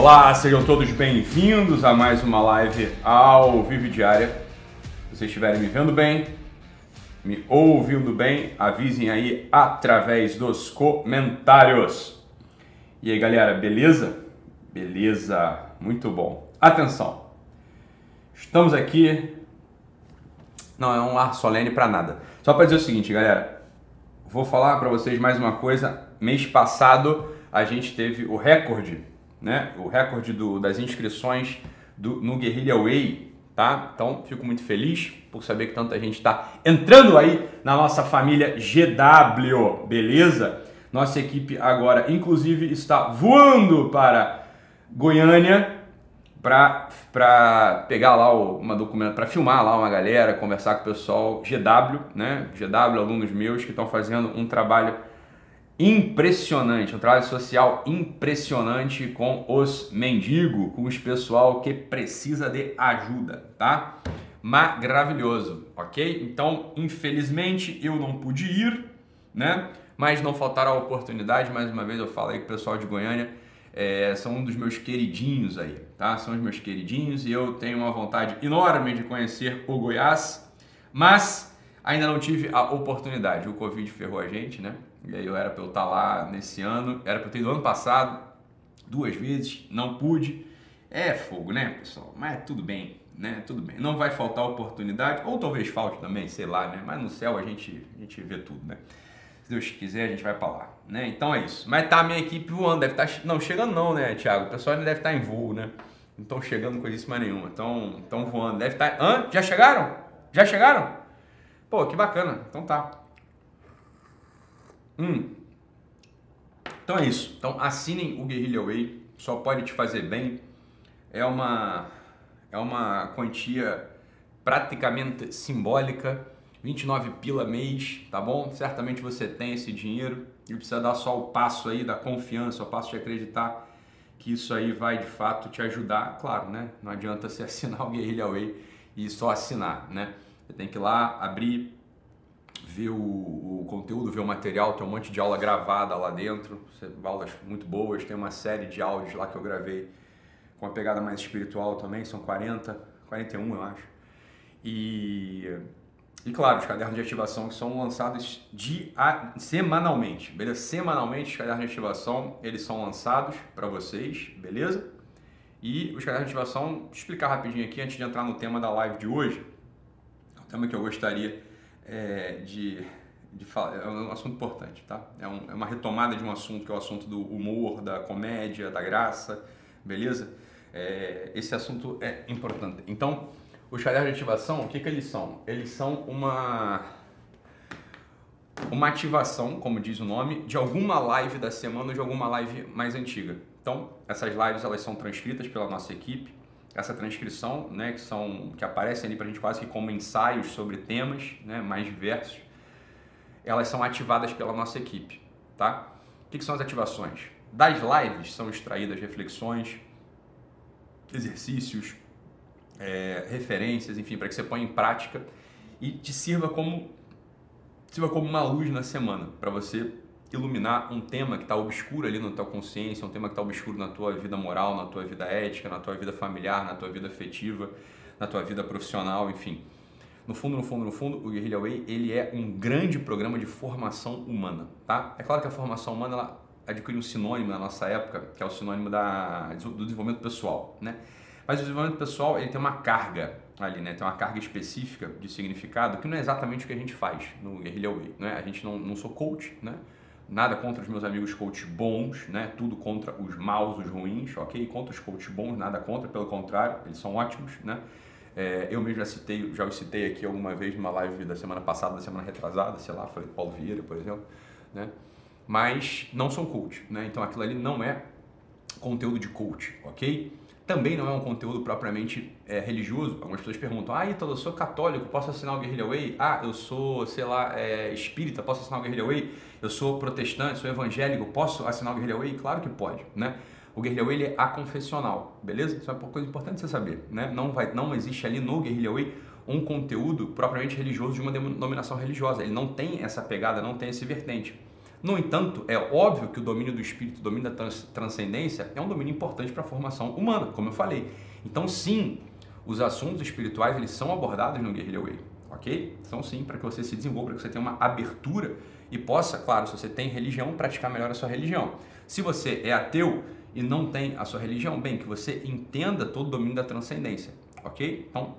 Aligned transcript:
Olá, 0.00 0.32
sejam 0.34 0.64
todos 0.64 0.90
bem-vindos 0.92 1.84
a 1.84 1.92
mais 1.92 2.22
uma 2.22 2.40
live 2.40 2.90
ao 3.04 3.62
vivo 3.64 3.86
diária. 3.86 4.28
Se 5.10 5.18
vocês 5.18 5.28
estiverem 5.28 5.60
me 5.60 5.66
vendo 5.66 5.92
bem, 5.92 6.26
me 7.22 7.44
ouvindo 7.46 8.10
bem, 8.10 8.54
avisem 8.58 9.10
aí 9.10 9.46
através 9.52 10.36
dos 10.36 10.70
comentários. 10.70 12.18
E 13.02 13.12
aí, 13.12 13.18
galera, 13.18 13.52
beleza? 13.52 14.24
Beleza, 14.72 15.66
muito 15.78 16.10
bom. 16.10 16.50
Atenção, 16.58 17.26
estamos 18.34 18.72
aqui. 18.72 19.36
Não, 20.78 20.94
é 20.94 21.00
um 21.02 21.18
ar 21.18 21.34
solene 21.34 21.72
para 21.72 21.86
nada. 21.86 22.22
Só 22.42 22.54
para 22.54 22.64
dizer 22.64 22.76
o 22.76 22.80
seguinte, 22.80 23.12
galera, 23.12 23.64
vou 24.26 24.46
falar 24.46 24.78
para 24.78 24.88
vocês 24.88 25.20
mais 25.20 25.36
uma 25.36 25.58
coisa. 25.58 26.08
Mês 26.18 26.46
passado 26.46 27.34
a 27.52 27.64
gente 27.64 27.94
teve 27.94 28.24
o 28.24 28.36
recorde, 28.36 29.09
né? 29.40 29.72
O 29.78 29.88
recorde 29.88 30.32
do, 30.32 30.58
das 30.58 30.78
inscrições 30.78 31.58
do, 31.96 32.16
no 32.16 32.36
Guerrilla 32.36 32.82
Way, 32.82 33.32
tá? 33.54 33.92
Então 33.94 34.22
fico 34.26 34.44
muito 34.44 34.62
feliz 34.62 35.12
por 35.30 35.44
saber 35.44 35.68
que 35.68 35.74
tanta 35.74 35.98
gente 35.98 36.14
está 36.14 36.52
entrando 36.64 37.16
aí 37.16 37.48
na 37.62 37.76
nossa 37.76 38.02
família 38.02 38.56
GW, 38.56 39.86
beleza? 39.86 40.62
Nossa 40.92 41.20
equipe 41.20 41.56
agora, 41.58 42.10
inclusive, 42.10 42.72
está 42.72 43.08
voando 43.08 43.90
para 43.90 44.44
Goiânia 44.90 45.78
para 46.42 47.84
pegar 47.86 48.16
lá 48.16 48.32
uma 48.32 48.74
documento, 48.74 49.14
para 49.14 49.26
filmar 49.26 49.62
lá 49.62 49.76
uma 49.76 49.90
galera, 49.90 50.32
conversar 50.34 50.76
com 50.76 50.90
o 50.90 50.92
pessoal 50.92 51.42
GW, 51.42 52.00
né? 52.14 52.48
GW, 52.54 52.98
alunos 52.98 53.30
meus 53.30 53.62
que 53.62 53.70
estão 53.70 53.86
fazendo 53.86 54.36
um 54.36 54.46
trabalho 54.46 54.94
impressionante, 55.80 56.94
um 56.94 56.98
trabalho 56.98 57.24
social 57.24 57.82
impressionante 57.86 59.06
com 59.06 59.46
os 59.48 59.90
mendigos, 59.90 60.74
com 60.74 60.82
os 60.82 60.98
pessoal 60.98 61.62
que 61.62 61.72
precisa 61.72 62.50
de 62.50 62.74
ajuda, 62.76 63.50
tá? 63.58 63.98
Maravilhoso, 64.42 65.68
ok? 65.74 66.22
Então, 66.22 66.74
infelizmente, 66.76 67.80
eu 67.82 67.96
não 67.96 68.18
pude 68.18 68.44
ir, 68.44 68.84
né? 69.34 69.70
Mas 69.96 70.20
não 70.20 70.34
faltará 70.34 70.68
a 70.68 70.74
oportunidade, 70.74 71.50
mais 71.50 71.70
uma 71.72 71.82
vez 71.82 71.98
eu 71.98 72.06
falo 72.06 72.28
aí 72.28 72.40
com 72.40 72.44
o 72.44 72.48
pessoal 72.48 72.76
de 72.76 72.84
Goiânia, 72.84 73.30
é, 73.72 74.14
são 74.16 74.36
um 74.36 74.44
dos 74.44 74.56
meus 74.56 74.76
queridinhos 74.76 75.56
aí, 75.56 75.78
tá? 75.96 76.18
São 76.18 76.34
os 76.34 76.40
meus 76.40 76.58
queridinhos 76.60 77.24
e 77.24 77.32
eu 77.32 77.54
tenho 77.54 77.78
uma 77.78 77.90
vontade 77.90 78.36
enorme 78.44 78.92
de 78.92 79.04
conhecer 79.04 79.64
o 79.66 79.78
Goiás, 79.78 80.46
mas 80.92 81.58
ainda 81.82 82.06
não 82.06 82.18
tive 82.18 82.50
a 82.52 82.70
oportunidade. 82.70 83.48
O 83.48 83.54
Covid 83.54 83.90
ferrou 83.90 84.18
a 84.20 84.28
gente, 84.28 84.60
né? 84.60 84.74
E 85.06 85.16
aí 85.16 85.26
eu 85.26 85.36
era 85.36 85.50
para 85.50 85.62
eu 85.62 85.68
estar 85.68 85.84
tá 85.84 85.88
lá 85.88 86.28
nesse 86.30 86.62
ano, 86.62 87.00
era 87.04 87.18
para 87.18 87.28
eu 87.28 87.32
ter 87.32 87.38
ido 87.38 87.50
ano 87.50 87.62
passado, 87.62 88.20
duas 88.86 89.14
vezes, 89.14 89.66
não 89.70 89.94
pude. 89.94 90.46
É 90.90 91.14
fogo, 91.14 91.52
né, 91.52 91.76
pessoal? 91.78 92.12
Mas 92.16 92.44
tudo 92.44 92.62
bem, 92.62 93.00
né? 93.16 93.42
Tudo 93.46 93.62
bem. 93.62 93.76
Não 93.78 93.96
vai 93.96 94.10
faltar 94.10 94.44
oportunidade, 94.44 95.22
ou 95.24 95.38
talvez 95.38 95.68
falte 95.68 96.00
também, 96.00 96.26
sei 96.26 96.46
lá, 96.46 96.66
né? 96.68 96.82
Mas 96.84 97.00
no 97.00 97.08
céu 97.08 97.38
a 97.38 97.42
gente, 97.42 97.86
a 97.96 98.00
gente 98.00 98.20
vê 98.22 98.38
tudo, 98.38 98.66
né? 98.66 98.76
Se 99.44 99.50
Deus 99.50 99.70
quiser, 99.70 100.04
a 100.04 100.08
gente 100.08 100.22
vai 100.22 100.34
para 100.34 100.48
lá, 100.48 100.68
né? 100.88 101.06
Então 101.06 101.34
é 101.34 101.44
isso. 101.44 101.70
Mas 101.70 101.88
tá 101.88 102.00
a 102.00 102.02
minha 102.02 102.18
equipe 102.18 102.52
voando, 102.52 102.80
deve 102.80 102.94
estar. 102.94 103.06
Tá... 103.06 103.20
Não, 103.24 103.40
chegando 103.40 103.72
não, 103.72 103.94
né, 103.94 104.14
Thiago? 104.16 104.46
O 104.46 104.50
pessoal 104.50 104.76
deve 104.76 104.90
estar 104.90 105.10
tá 105.10 105.14
em 105.14 105.20
voo, 105.20 105.54
né? 105.54 105.70
Não 106.18 106.24
estão 106.24 106.42
chegando 106.42 106.80
coisíssima 106.80 107.18
nenhuma. 107.18 107.48
Estão 107.48 108.26
voando. 108.26 108.58
Deve 108.58 108.74
estar. 108.74 108.98
Hã? 109.00 109.28
Já 109.32 109.40
chegaram? 109.40 109.96
Já 110.32 110.44
chegaram? 110.44 110.96
Pô, 111.70 111.86
que 111.86 111.96
bacana. 111.96 112.40
Então 112.48 112.62
tá. 112.66 112.99
Hum. 115.00 115.30
Então 116.84 116.98
é 116.98 117.06
isso. 117.06 117.34
Então 117.38 117.58
assinem 117.58 118.20
o 118.20 118.26
Guerrilla 118.26 118.66
Way, 118.66 119.02
só 119.16 119.36
pode 119.36 119.62
te 119.62 119.72
fazer 119.72 120.02
bem. 120.02 120.40
É 121.10 121.24
uma 121.24 121.86
é 122.52 122.58
uma 122.58 123.08
quantia 123.08 123.88
praticamente 124.44 125.32
simbólica, 125.32 126.26
29 126.62 127.12
pila 127.12 127.44
mês, 127.44 128.02
tá 128.10 128.20
bom? 128.20 128.50
Certamente 128.52 129.00
você 129.00 129.26
tem 129.26 129.54
esse 129.54 129.72
dinheiro 129.72 130.26
e 130.48 130.54
precisa 130.54 130.80
dar 130.80 130.94
só 130.94 131.18
o 131.18 131.28
passo 131.28 131.70
aí 131.70 131.82
da 131.82 131.94
confiança, 131.94 132.62
o 132.62 132.66
passo 132.66 132.90
de 132.90 132.96
acreditar 132.96 133.68
que 134.18 134.32
isso 134.32 134.52
aí 134.52 134.70
vai 134.72 134.98
de 134.98 135.06
fato 135.06 135.48
te 135.48 135.62
ajudar. 135.62 136.18
Claro, 136.20 136.50
né? 136.50 136.70
Não 136.82 136.92
adianta 136.92 137.26
você 137.28 137.44
assinar 137.44 137.86
o 137.86 137.90
Guerrilla 137.90 138.28
Way 138.28 138.54
e 138.96 139.08
só 139.08 139.30
assinar, 139.30 139.88
né? 139.90 140.14
Você 140.46 140.52
tem 140.52 140.68
que 140.68 140.76
ir 140.76 140.80
lá, 140.80 141.18
abrir, 141.20 141.79
ver 142.70 142.90
o, 142.90 142.94
o, 143.60 143.66
conteúdo, 143.68 144.12
ver 144.12 144.20
o 144.20 144.26
material, 144.26 144.74
tem 144.74 144.86
um 144.86 144.90
monte 144.90 145.10
de 145.10 145.18
aula 145.18 145.36
gravada 145.36 145.94
lá 145.96 146.10
dentro, 146.10 146.60
aulas 147.02 147.30
muito 147.44 147.66
boas, 147.66 148.04
tem 148.04 148.16
uma 148.16 148.30
série 148.30 148.66
de 148.66 148.80
áudios 148.80 149.14
lá 149.14 149.26
que 149.26 149.36
eu 149.36 149.42
gravei 149.42 149.90
com 150.58 150.66
uma 150.66 150.72
pegada 150.72 151.00
mais 151.00 151.20
espiritual 151.20 151.76
também, 151.76 152.04
são 152.04 152.20
40, 152.20 152.78
41 153.08 153.54
eu 153.54 153.62
acho. 153.62 153.82
E, 154.64 155.50
e 156.24 156.30
claro, 156.32 156.58
os 156.58 156.66
cadernos 156.66 156.94
de 156.94 157.00
ativação 157.00 157.48
que 157.48 157.54
são 157.54 157.80
lançados 157.80 158.46
de, 158.52 158.92
a, 158.96 159.32
semanalmente, 159.36 160.30
beleza? 160.32 160.60
Semanalmente 160.60 161.32
os 161.32 161.36
cadernos 161.36 161.66
de 161.66 161.72
ativação, 161.72 162.38
eles 162.42 162.62
são 162.62 162.84
lançados 162.84 163.36
para 163.54 163.66
vocês, 163.66 164.32
beleza? 164.38 164.92
E 165.62 165.92
os 165.96 166.04
cadernos 166.04 166.30
de 166.30 166.36
ativação, 166.36 166.88
explicar 166.92 167.28
rapidinho 167.28 167.64
aqui 167.64 167.80
antes 167.80 167.96
de 167.96 168.02
entrar 168.02 168.22
no 168.22 168.34
tema 168.34 168.60
da 168.60 168.70
live 168.70 168.98
de 168.98 169.06
hoje, 169.06 169.44
é 170.36 170.40
um 170.40 170.44
tema 170.44 170.68
que 170.68 170.76
eu 170.76 170.80
gostaria 170.80 171.49
é, 171.90 172.36
de, 172.44 172.86
de 173.32 173.44
falar, 173.44 173.82
é 173.82 173.88
um 173.88 174.12
assunto 174.12 174.34
importante, 174.34 174.84
tá? 174.86 175.04
É, 175.18 175.26
um, 175.26 175.50
é, 175.50 175.54
uma 175.54 175.66
retomada 175.66 176.14
de 176.14 176.22
um 176.22 176.30
assunto 176.30 176.64
que 176.64 176.70
é 176.70 176.74
o 176.74 176.78
assunto 176.78 177.06
do 177.06 177.20
humor, 177.20 177.82
da 177.82 177.98
comédia, 177.98 178.70
da 178.70 178.80
graça, 178.80 179.44
beleza? 179.84 180.32
É, 180.72 181.32
esse 181.34 181.52
assunto 181.52 181.98
é 182.00 182.24
importante. 182.28 182.84
Então, 182.86 183.30
os 183.70 183.82
cadernos 183.82 184.10
de 184.10 184.14
ativação, 184.14 184.60
o 184.60 184.68
que, 184.68 184.78
que 184.78 184.88
eles 184.88 185.04
são? 185.04 185.40
Eles 185.46 185.70
são 185.70 185.94
uma 186.02 186.98
uma 188.70 188.88
ativação, 188.88 189.58
como 189.58 189.80
diz 189.80 190.00
o 190.00 190.04
nome, 190.04 190.42
de 190.42 190.56
alguma 190.56 190.98
live 190.98 191.38
da 191.38 191.50
semana 191.50 191.88
ou 191.88 191.94
de 191.94 191.98
alguma 191.98 192.28
live 192.28 192.66
mais 192.68 192.94
antiga. 192.94 193.36
Então, 193.60 193.90
essas 194.06 194.34
lives 194.34 194.62
elas 194.64 194.82
são 194.82 194.94
transcritas 194.94 195.48
pela 195.48 195.68
nossa 195.68 195.92
equipe 195.92 196.32
essa 196.74 196.94
transcrição, 196.94 197.68
né, 197.70 197.92
que 197.92 198.00
são 198.00 198.52
que 198.56 198.64
aparecem 198.64 199.08
ali 199.08 199.16
para 199.16 199.26
a 199.26 199.28
gente 199.28 199.40
quase 199.40 199.60
que 199.60 199.66
como 199.66 199.90
ensaios 199.90 200.48
sobre 200.48 200.76
temas, 200.76 201.34
né, 201.44 201.60
mais 201.60 201.84
diversos, 201.84 202.38
elas 203.44 203.68
são 203.68 203.82
ativadas 203.82 204.32
pela 204.32 204.52
nossa 204.52 204.78
equipe, 204.78 205.20
tá? 205.56 205.92
O 206.26 206.30
que, 206.30 206.38
que 206.38 206.44
são 206.44 206.54
as 206.54 206.60
ativações? 206.60 207.22
Das 207.52 207.78
lives 207.78 208.32
são 208.32 208.48
extraídas 208.48 209.00
reflexões, 209.00 209.80
exercícios, 211.12 211.96
é, 212.78 213.26
referências, 213.28 213.98
enfim, 213.98 214.16
para 214.16 214.28
que 214.28 214.34
você 214.34 214.44
ponha 214.44 214.64
em 214.64 214.72
prática 214.72 215.26
e 215.80 215.92
te 215.92 216.12
sirva 216.12 216.48
como 216.48 216.90
sirva 217.88 218.08
como 218.08 218.28
uma 218.28 218.42
luz 218.42 218.70
na 218.70 218.84
semana 218.84 219.30
para 219.40 219.50
você 219.50 219.92
iluminar 220.32 220.92
um 220.92 221.00
tema 221.00 221.36
que 221.36 221.44
está 221.44 221.56
obscuro 221.56 222.06
ali 222.06 222.18
na 222.18 222.30
tua 222.30 222.44
consciência, 222.44 223.06
um 223.06 223.10
tema 223.10 223.28
que 223.28 223.32
está 223.32 223.42
obscuro 223.42 223.76
na 223.76 223.88
tua 223.88 224.12
vida 224.12 224.36
moral, 224.36 224.76
na 224.76 224.86
tua 224.86 225.04
vida 225.04 225.24
ética, 225.24 225.68
na 225.68 225.80
tua 225.80 225.94
vida 225.94 226.12
familiar, 226.12 226.64
na 226.64 226.74
tua 226.74 226.88
vida 226.90 227.08
afetiva, 227.08 227.70
na 228.18 228.26
tua 228.26 228.42
vida 228.42 228.62
profissional, 228.62 229.30
enfim. 229.30 229.62
No 230.26 230.34
fundo, 230.34 230.56
no 230.56 230.62
fundo, 230.62 230.84
no 230.84 230.92
fundo, 230.92 231.16
o 231.26 231.30
Guerrilla 231.30 231.58
Way 231.58 231.84
ele 231.88 232.12
é 232.12 232.30
um 232.32 232.52
grande 232.52 232.98
programa 232.98 233.38
de 233.38 233.46
formação 233.46 234.14
humana, 234.20 234.68
tá? 234.86 235.16
É 235.18 235.22
claro 235.22 235.42
que 235.42 235.48
a 235.48 235.50
formação 235.50 235.94
humana 235.94 236.14
ela 236.14 236.40
adquire 236.66 236.96
um 236.96 237.02
sinônimo 237.02 237.48
na 237.48 237.58
nossa 237.58 237.88
época, 237.88 238.30
que 238.36 238.42
é 238.42 238.46
o 238.46 238.50
sinônimo 238.50 238.88
da, 238.88 239.48
do 239.54 239.84
desenvolvimento 239.84 240.22
pessoal, 240.22 240.78
né? 240.80 240.96
Mas 241.46 241.58
o 241.58 241.62
desenvolvimento 241.62 241.98
pessoal 241.98 242.38
ele 242.38 242.48
tem 242.48 242.60
uma 242.60 242.76
carga 242.76 243.40
ali, 243.58 243.80
né? 243.80 243.94
Tem 243.94 244.06
uma 244.06 244.16
carga 244.16 244.38
específica 244.38 245.08
de 245.20 245.28
significado 245.28 245.98
que 245.98 246.06
não 246.06 246.16
é 246.16 246.20
exatamente 246.20 246.64
o 246.64 246.68
que 246.68 246.72
a 246.72 246.76
gente 246.76 246.94
faz 246.94 247.28
no 247.42 247.58
Guerrilla 247.58 247.92
Way, 247.92 248.14
né? 248.18 248.36
A 248.38 248.42
gente 248.42 248.64
não, 248.64 248.78
não 248.78 248.94
sou 248.94 249.10
coach, 249.10 249.58
né? 249.60 249.74
Nada 250.30 250.54
contra 250.54 250.80
os 250.80 250.88
meus 250.88 251.02
amigos 251.02 251.34
coaches 251.34 251.64
bons, 251.64 252.28
né? 252.28 252.52
Tudo 252.56 252.76
contra 252.76 253.12
os 253.20 253.36
maus, 253.36 253.84
os 253.84 253.90
ruins, 253.90 254.36
ok? 254.36 254.64
Contra 254.68 254.92
os 254.94 255.00
coaches 255.00 255.28
bons, 255.28 255.56
nada 255.56 255.80
contra, 255.80 256.08
pelo 256.08 256.26
contrário, 256.26 256.78
eles 256.86 256.98
são 256.98 257.16
ótimos, 257.16 257.58
né? 257.64 257.80
É, 258.36 258.68
eu 258.70 258.80
mesmo 258.80 258.98
já 258.98 259.04
citei, 259.04 259.52
já 259.52 259.64
os 259.64 259.74
citei 259.74 260.06
aqui 260.06 260.24
alguma 260.24 260.54
vez 260.54 260.76
numa 260.76 260.90
live 260.90 261.24
da 261.24 261.34
semana 261.34 261.60
passada, 261.60 261.96
da 261.96 262.00
semana 262.00 262.24
retrasada, 262.24 262.78
sei 262.78 262.94
lá, 262.94 263.08
foi 263.08 263.24
Paulo 263.24 263.50
Vieira, 263.50 263.82
por 263.82 263.96
exemplo, 263.96 264.24
né? 264.72 264.88
Mas 265.48 266.08
não 266.12 266.30
são 266.30 266.46
coach, 266.46 266.86
né? 266.88 267.06
Então 267.06 267.24
aquilo 267.24 267.42
ali 267.42 267.54
não 267.54 267.82
é 267.82 268.04
conteúdo 268.78 269.18
de 269.18 269.26
coach, 269.26 269.76
ok? 269.82 270.32
Também 270.70 270.96
não 270.96 271.08
é 271.08 271.10
um 271.10 271.18
conteúdo 271.18 271.62
propriamente 271.62 272.32
é, 272.46 272.60
religioso. 272.60 273.14
Algumas 273.14 273.40
pessoas 273.40 273.56
perguntam: 273.56 273.92
Ah, 273.92 274.08
Ítalo, 274.08 274.30
eu 274.30 274.36
sou 274.36 274.52
católico, 274.52 275.06
posso 275.06 275.28
assinar 275.28 275.56
o 275.56 275.58
Guerrilla 275.58 275.88
Way? 275.88 276.14
Ah, 276.16 276.42
eu 276.44 276.52
sou, 276.52 277.04
sei 277.08 277.24
lá, 277.24 277.58
é, 277.58 277.92
espírita, 277.92 278.40
posso 278.40 278.60
assinar 278.60 278.78
o 278.78 278.82
Guerrilla 278.84 279.08
Way? 279.08 279.34
Eu 279.60 279.68
sou 279.68 279.98
protestante, 279.98 280.60
sou 280.60 280.70
evangélico, 280.70 281.24
posso 281.32 281.66
assinar 281.66 281.92
o 281.92 281.96
Guerrilla 281.96 282.20
Way? 282.20 282.34
Claro 282.34 282.60
que 282.60 282.68
pode, 282.68 283.04
né? 283.16 283.34
O 283.74 283.82
Guerrilla 283.82 284.06
Way 284.06 284.22
é 284.22 284.34
aconfessional, 284.38 285.40
beleza? 285.42 285.76
Isso 285.76 285.90
é 285.90 285.92
uma 285.92 286.08
coisa 286.08 286.28
importante 286.28 286.60
você 286.60 286.68
saber, 286.68 287.04
né? 287.10 287.32
Não, 287.34 287.50
vai, 287.50 287.74
não 287.74 287.92
existe 287.92 288.24
ali 288.24 288.38
no 288.38 288.60
Guerrilla 288.60 288.94
Way 288.94 289.12
um 289.48 289.64
conteúdo 289.64 290.28
propriamente 290.28 290.76
religioso 290.76 291.14
de 291.14 291.20
uma 291.20 291.32
denominação 291.32 291.96
religiosa. 291.96 292.44
Ele 292.44 292.52
não 292.52 292.68
tem 292.68 293.02
essa 293.02 293.20
pegada, 293.20 293.60
não 293.60 293.76
tem 293.76 293.88
esse 293.88 294.04
vertente. 294.04 294.54
No 295.02 295.18
entanto, 295.18 295.64
é 295.66 295.76
óbvio 295.76 296.28
que 296.28 296.38
o 296.38 296.42
domínio 296.42 296.74
do 296.74 296.80
espírito, 296.80 297.20
o 297.20 297.22
domínio 297.22 297.50
da 297.50 297.56
trans 297.56 297.88
transcendência, 297.94 298.70
é 298.74 298.80
um 298.80 298.88
domínio 298.88 299.14
importante 299.14 299.50
para 299.50 299.62
a 299.62 299.66
formação 299.66 300.10
humana, 300.10 300.46
como 300.46 300.68
eu 300.68 300.72
falei. 300.72 301.10
Então, 301.44 301.66
sim, 301.66 302.18
os 302.66 302.80
assuntos 302.80 303.22
espirituais 303.22 303.76
eles 303.76 303.90
são 303.90 304.12
abordados 304.12 304.62
no 304.62 304.72
Guerrilla 304.72 305.02
Way, 305.02 305.18
ok? 305.50 305.96
São 306.02 306.22
sim 306.22 306.44
para 306.44 306.58
que 306.58 306.64
você 306.64 306.84
se 306.84 306.94
desenvolva, 306.94 307.28
para 307.28 307.36
que 307.36 307.42
você 307.42 307.48
tenha 307.48 307.62
uma 307.62 307.78
abertura 307.80 308.56
e 308.90 308.98
possa, 308.98 309.38
claro, 309.38 309.66
se 309.66 309.72
você 309.76 309.88
tem 309.88 310.08
religião, 310.08 310.52
praticar 310.52 310.90
melhor 310.90 311.10
a 311.10 311.14
sua 311.14 311.28
religião. 311.28 311.74
Se 312.06 312.20
você 312.20 312.60
é 312.64 312.72
ateu 312.72 313.24
e 313.54 313.62
não 313.62 313.86
tem 313.86 314.16
a 314.18 314.24
sua 314.24 314.38
religião, 314.38 314.80
bem, 314.80 314.98
que 314.98 315.06
você 315.06 315.42
entenda 315.44 316.04
todo 316.04 316.28
o 316.28 316.30
domínio 316.30 316.54
da 316.54 316.64
transcendência, 316.64 317.32
ok? 317.64 318.06
Então, 318.10 318.34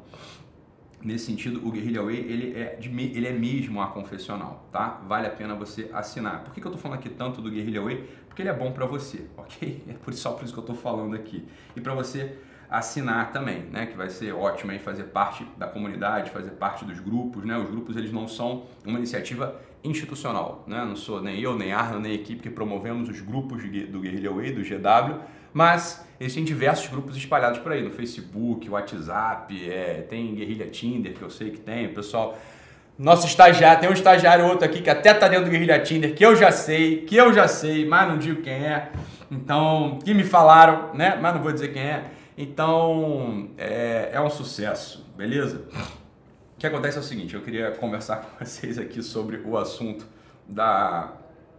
nesse 1.03 1.25
sentido, 1.25 1.65
o 1.67 1.71
Guerrilla 1.71 2.03
Way 2.03 2.17
ele 2.17 2.59
é, 2.59 2.75
de, 2.75 2.89
ele 2.89 3.27
é 3.27 3.31
mesmo 3.31 3.81
a 3.81 3.87
confessional, 3.87 4.67
tá? 4.71 5.01
Vale 5.07 5.27
a 5.27 5.29
pena 5.29 5.55
você 5.55 5.89
assinar. 5.93 6.43
Por 6.43 6.53
que, 6.53 6.61
que 6.61 6.67
eu 6.67 6.71
tô 6.71 6.77
falando 6.77 6.99
aqui 6.99 7.09
tanto 7.09 7.41
do 7.41 7.49
Guerrilla 7.49 7.83
Way? 7.83 8.09
Porque 8.27 8.41
ele 8.41 8.49
é 8.49 8.53
bom 8.53 8.71
para 8.71 8.85
você, 8.85 9.25
ok? 9.37 9.83
É 9.87 9.93
por, 9.93 10.13
só 10.13 10.31
por 10.31 10.43
isso 10.45 10.53
que 10.53 10.59
eu 10.59 10.65
tô 10.65 10.73
falando 10.73 11.15
aqui. 11.15 11.45
E 11.75 11.81
para 11.81 11.93
você 11.93 12.37
assinar 12.69 13.33
também, 13.33 13.63
né? 13.63 13.85
Que 13.85 13.97
vai 13.97 14.09
ser 14.09 14.31
ótimo 14.33 14.71
aí 14.71 14.79
fazer 14.79 15.03
parte 15.03 15.45
da 15.57 15.67
comunidade, 15.67 16.31
fazer 16.31 16.51
parte 16.51 16.85
dos 16.85 16.99
grupos, 16.99 17.43
né? 17.43 17.57
Os 17.57 17.69
grupos 17.69 17.97
eles 17.97 18.13
não 18.13 18.27
são 18.27 18.65
uma 18.85 18.97
iniciativa 18.97 19.59
institucional, 19.83 20.63
né? 20.67 20.85
Não 20.85 20.95
sou 20.95 21.21
nem 21.21 21.39
eu, 21.39 21.57
nem 21.57 21.73
Arno, 21.73 21.99
nem 21.99 22.13
a 22.13 22.15
equipe 22.15 22.41
que 22.41 22.49
promovemos 22.49 23.09
os 23.09 23.19
grupos 23.19 23.61
do 23.63 23.99
Guerrilla 23.99 24.33
Way, 24.33 24.53
do 24.53 24.61
GW, 24.61 25.19
mas 25.53 26.05
existem 26.19 26.43
diversos 26.43 26.87
grupos 26.87 27.17
espalhados 27.17 27.59
por 27.59 27.71
aí, 27.71 27.81
no 27.81 27.91
Facebook, 27.91 28.69
WhatsApp, 28.69 29.69
é, 29.69 30.05
tem 30.09 30.35
Guerrilha 30.35 30.67
Tinder, 30.67 31.13
que 31.13 31.21
eu 31.21 31.29
sei 31.29 31.51
que 31.51 31.59
tem, 31.59 31.87
o 31.87 31.93
pessoal... 31.93 32.37
Nosso 32.97 33.25
estagiário, 33.25 33.79
tem 33.79 33.89
um 33.89 33.93
estagiário 33.93 34.45
outro 34.45 34.65
aqui 34.65 34.79
que 34.79 34.89
até 34.89 35.11
tá 35.11 35.27
dentro 35.27 35.45
do 35.45 35.51
Guerrilha 35.51 35.79
Tinder, 35.79 36.13
que 36.13 36.23
eu 36.23 36.35
já 36.35 36.51
sei, 36.51 36.97
que 36.97 37.15
eu 37.15 37.33
já 37.33 37.47
sei, 37.47 37.83
mas 37.83 38.07
não 38.07 38.19
digo 38.19 38.43
quem 38.43 38.53
é. 38.53 38.91
Então, 39.31 39.97
que 40.03 40.13
me 40.13 40.23
falaram, 40.23 40.93
né? 40.93 41.17
Mas 41.19 41.33
não 41.33 41.41
vou 41.41 41.51
dizer 41.51 41.69
quem 41.69 41.81
é. 41.81 42.03
Então, 42.37 43.49
é, 43.57 44.09
é 44.11 44.21
um 44.21 44.29
sucesso, 44.29 45.07
beleza? 45.15 45.63
O 46.55 46.59
que 46.59 46.67
acontece 46.67 46.97
é 46.97 46.99
o 46.99 47.03
seguinte, 47.03 47.33
eu 47.33 47.41
queria 47.41 47.71
conversar 47.71 48.17
com 48.37 48.45
vocês 48.45 48.77
aqui 48.77 49.01
sobre 49.01 49.37
o 49.37 49.57
assunto 49.57 50.05
da... 50.47 51.13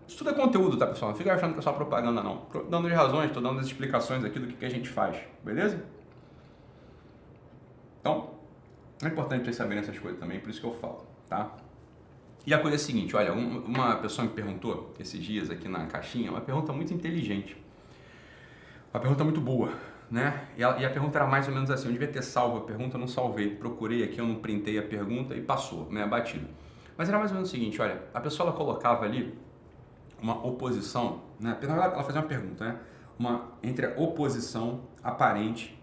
Isso 0.07 0.19
tudo 0.19 0.31
é 0.31 0.33
conteúdo, 0.35 0.77
tá, 0.77 0.87
pessoal? 0.87 1.13
Não 1.13 1.19
fica 1.19 1.33
achando 1.33 1.53
que 1.53 1.59
é 1.59 1.63
só 1.63 1.73
propaganda, 1.73 2.23
não. 2.23 2.39
Tô 2.53 2.63
dando 2.63 2.87
as 2.87 2.93
razões, 2.93 3.27
estou 3.29 3.43
dando 3.43 3.61
as 3.61 3.67
explicações 3.67 4.25
aqui 4.25 4.39
do 4.39 4.47
que, 4.47 4.55
que 4.55 4.65
a 4.65 4.69
gente 4.69 4.89
faz, 4.89 5.17
beleza? 5.43 5.83
Então, 8.01 8.31
é 9.03 9.07
importante 9.07 9.45
vocês 9.45 9.57
saberem 9.57 9.83
essas 9.83 9.99
coisas 9.99 10.19
também, 10.19 10.41
por 10.41 10.51
isso 10.51 10.61
que 10.61 10.67
eu 10.67 10.75
falo, 10.75 11.07
tá? 11.29 11.53
E 12.45 12.53
a 12.53 12.59
coisa 12.59 12.77
é 12.77 12.79
a 12.79 12.81
seguinte, 12.81 13.15
olha, 13.15 13.33
uma 13.33 13.97
pessoa 13.97 14.27
me 14.27 14.35
perguntou 14.35 14.93
esses 14.99 15.23
dias 15.23 15.49
aqui 15.49 15.69
na 15.69 15.87
caixinha, 15.87 16.31
uma 16.31 16.41
pergunta 16.41 16.73
muito 16.73 16.93
inteligente. 16.93 17.57
Uma 18.93 19.01
pergunta 19.01 19.23
muito 19.23 19.41
boa 19.41 19.73
né? 20.13 20.47
E 20.59 20.63
a, 20.63 20.79
e 20.79 20.85
a, 20.85 20.91
pergunta 20.91 21.19
era 21.19 21.27
mais 21.27 21.49
ou 21.49 21.55
menos 21.55 21.71
assim, 21.71 21.87
eu 21.87 21.93
devia 21.93 22.07
ter 22.07 22.23
salvo 22.23 22.59
a 22.59 22.61
pergunta, 22.61 22.97
eu 22.97 23.01
não 23.01 23.09
salvei, 23.09 23.49
procurei 23.57 24.05
aqui, 24.05 24.19
eu 24.19 24.27
não 24.27 24.35
printei 24.35 24.79
a 24.79 24.83
pergunta 24.83 25.35
e 25.35 25.41
passou, 25.41 25.91
né, 25.91 26.07
batido. 26.07 26.47
Mas 26.99 27.09
era 27.09 27.19
mais 27.19 27.31
ou 27.31 27.37
menos 27.37 27.49
o 27.49 27.51
seguinte, 27.51 27.81
olha, 27.81 27.99
a 28.13 28.21
pessoa 28.21 28.51
ela 28.51 28.57
colocava 28.57 29.07
ali 29.07 29.35
uma 30.23 30.47
oposição, 30.47 31.23
né? 31.39 31.59
Ela 31.61 32.03
fazia 32.03 32.21
uma 32.21 32.29
pergunta, 32.29 32.65
né? 32.65 32.79
Uma 33.19 33.53
entre 33.63 33.87
a 33.87 33.91
oposição 33.99 34.83
aparente 35.03 35.79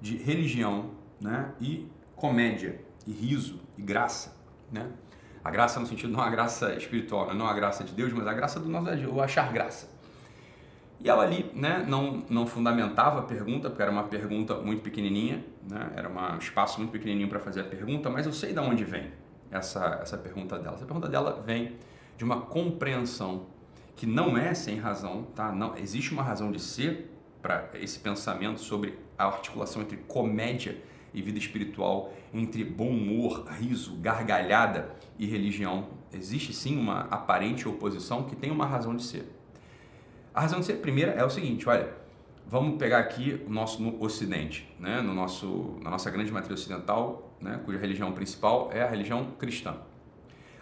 de 0.00 0.16
religião, 0.16 0.90
né, 1.20 1.52
e 1.60 1.88
comédia, 2.14 2.80
e 3.06 3.12
riso, 3.12 3.60
e 3.78 3.82
graça, 3.82 4.36
né? 4.70 4.90
A 5.42 5.50
graça 5.50 5.78
no 5.78 5.86
sentido 5.86 6.12
não 6.12 6.20
a 6.20 6.30
graça 6.30 6.74
espiritual, 6.74 7.26
né? 7.26 7.34
não 7.34 7.46
a 7.46 7.52
graça 7.52 7.84
de 7.84 7.92
Deus, 7.92 8.12
mas 8.14 8.26
a 8.26 8.32
graça 8.32 8.58
do 8.58 8.68
nosso 8.68 8.88
o 9.10 9.20
achar 9.20 9.52
graça. 9.52 9.92
E 10.98 11.08
ela 11.08 11.22
ali 11.22 11.50
né, 11.54 11.84
não, 11.86 12.24
não 12.30 12.46
fundamentava 12.46 13.18
a 13.18 13.22
pergunta, 13.22 13.68
porque 13.68 13.82
era 13.82 13.90
uma 13.90 14.04
pergunta 14.04 14.54
muito 14.54 14.82
pequenininha, 14.82 15.44
né, 15.68 15.92
era 15.96 16.08
um 16.08 16.38
espaço 16.38 16.78
muito 16.78 16.92
pequenininho 16.92 17.28
para 17.28 17.38
fazer 17.38 17.60
a 17.60 17.64
pergunta, 17.64 18.08
mas 18.08 18.24
eu 18.24 18.32
sei 18.32 18.54
de 18.54 18.58
onde 18.58 18.84
vem 18.84 19.12
essa, 19.50 19.98
essa 20.00 20.16
pergunta 20.16 20.58
dela. 20.58 20.76
Essa 20.76 20.86
pergunta 20.86 21.08
dela 21.08 21.42
vem 21.44 21.76
de 22.16 22.24
uma 22.24 22.40
compreensão 22.40 23.46
que 23.96 24.06
não 24.06 24.36
é 24.36 24.54
sem 24.54 24.78
razão, 24.78 25.24
tá? 25.34 25.52
Não, 25.52 25.76
existe 25.76 26.12
uma 26.12 26.22
razão 26.22 26.50
de 26.50 26.60
ser 26.60 27.10
para 27.40 27.68
esse 27.74 27.98
pensamento 27.98 28.60
sobre 28.60 28.98
a 29.18 29.26
articulação 29.26 29.82
entre 29.82 29.96
comédia 29.96 30.78
e 31.12 31.22
vida 31.22 31.38
espiritual, 31.38 32.12
entre 32.32 32.64
bom 32.64 32.88
humor, 32.88 33.46
riso, 33.48 33.96
gargalhada 33.96 34.96
e 35.18 35.26
religião. 35.26 35.88
Existe 36.12 36.52
sim 36.52 36.78
uma 36.78 37.02
aparente 37.02 37.68
oposição 37.68 38.24
que 38.24 38.34
tem 38.34 38.50
uma 38.50 38.66
razão 38.66 38.96
de 38.96 39.04
ser. 39.04 39.32
A 40.34 40.40
razão 40.40 40.58
de 40.58 40.66
ser 40.66 40.74
primeira 40.74 41.12
é 41.12 41.24
o 41.24 41.30
seguinte, 41.30 41.68
olha, 41.68 41.94
vamos 42.48 42.78
pegar 42.78 42.98
aqui 42.98 43.40
o 43.46 43.50
nosso 43.50 43.80
no 43.80 44.02
Ocidente, 44.02 44.68
né? 44.80 45.00
no 45.00 45.14
nosso, 45.14 45.78
na 45.80 45.90
nossa 45.90 46.10
grande 46.10 46.32
matriz 46.32 46.58
ocidental, 46.58 47.36
né? 47.40 47.60
cuja 47.64 47.78
religião 47.78 48.10
principal 48.10 48.70
é 48.72 48.82
a 48.82 48.88
religião 48.88 49.30
cristã. 49.38 49.76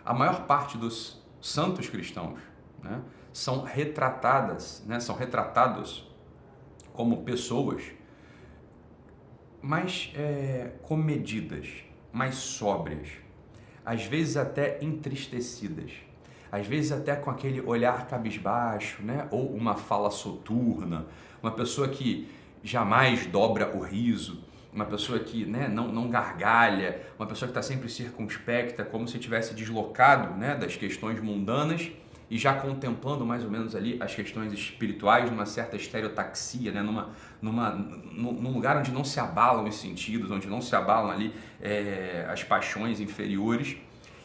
A 0.05 0.13
maior 0.13 0.47
parte 0.47 0.77
dos 0.77 1.23
santos 1.41 1.89
cristãos 1.89 2.39
né? 2.83 3.01
São 3.33 3.63
retratadas, 3.63 4.83
né? 4.87 5.01
são 5.01 5.17
retratados 5.17 6.09
como 6.93 7.23
pessoas 7.23 7.83
mais 9.61 10.13
é, 10.15 10.73
comedidas, 10.83 11.69
mais 12.13 12.35
sóbrias, 12.35 13.09
às 13.85 14.05
vezes 14.05 14.37
até 14.37 14.83
entristecidas 14.83 15.93
às 16.53 16.67
vezes 16.67 16.93
até 16.93 17.17
com 17.17 17.31
aquele 17.31 17.63
olhar 17.63 18.07
cabisbaixo, 18.07 19.03
né? 19.03 19.27
ou 19.31 19.55
uma 19.55 19.75
fala 19.75 20.11
soturna, 20.11 21.07
uma 21.43 21.51
pessoa 21.51 21.89
que 21.89 22.29
jamais 22.63 23.25
dobra 23.27 23.75
o 23.75 23.81
riso, 23.81 24.45
uma 24.71 24.85
pessoa 24.85 25.19
que 25.19 25.47
né, 25.47 25.67
não, 25.67 25.89
não 25.89 26.11
gargalha, 26.11 27.01
uma 27.19 27.27
pessoa 27.27 27.47
que 27.47 27.59
está 27.59 27.63
sempre 27.63 27.89
circunspecta, 27.89 28.85
como 28.85 29.09
se 29.09 29.19
tivesse 29.19 29.55
deslocado 29.55 30.35
né, 30.35 30.55
das 30.55 30.77
questões 30.77 31.21
mundanas 31.21 31.91
e 32.33 32.39
já 32.39 32.55
contemplando 32.55 33.27
mais 33.27 33.45
ou 33.45 33.51
menos 33.51 33.77
ali 33.77 33.99
as 34.01 34.15
questões 34.15 34.55
espirituais 34.55 35.31
numa 35.31 35.45
certa 35.45 35.77
estereotaxia, 35.77 36.73
né, 36.73 36.81
numa, 36.81 37.11
numa, 37.43 37.71
num 37.71 38.51
lugar 38.55 38.79
onde 38.79 38.91
não 38.91 39.05
se 39.05 39.21
abalam 39.21 39.69
os 39.69 39.75
sentidos, 39.75 40.31
onde 40.31 40.49
não 40.49 40.63
se 40.63 40.75
abalam 40.75 41.11
ali 41.11 41.35
é, 41.61 42.27
as 42.31 42.43
paixões 42.43 43.01
inferiores. 43.01 43.77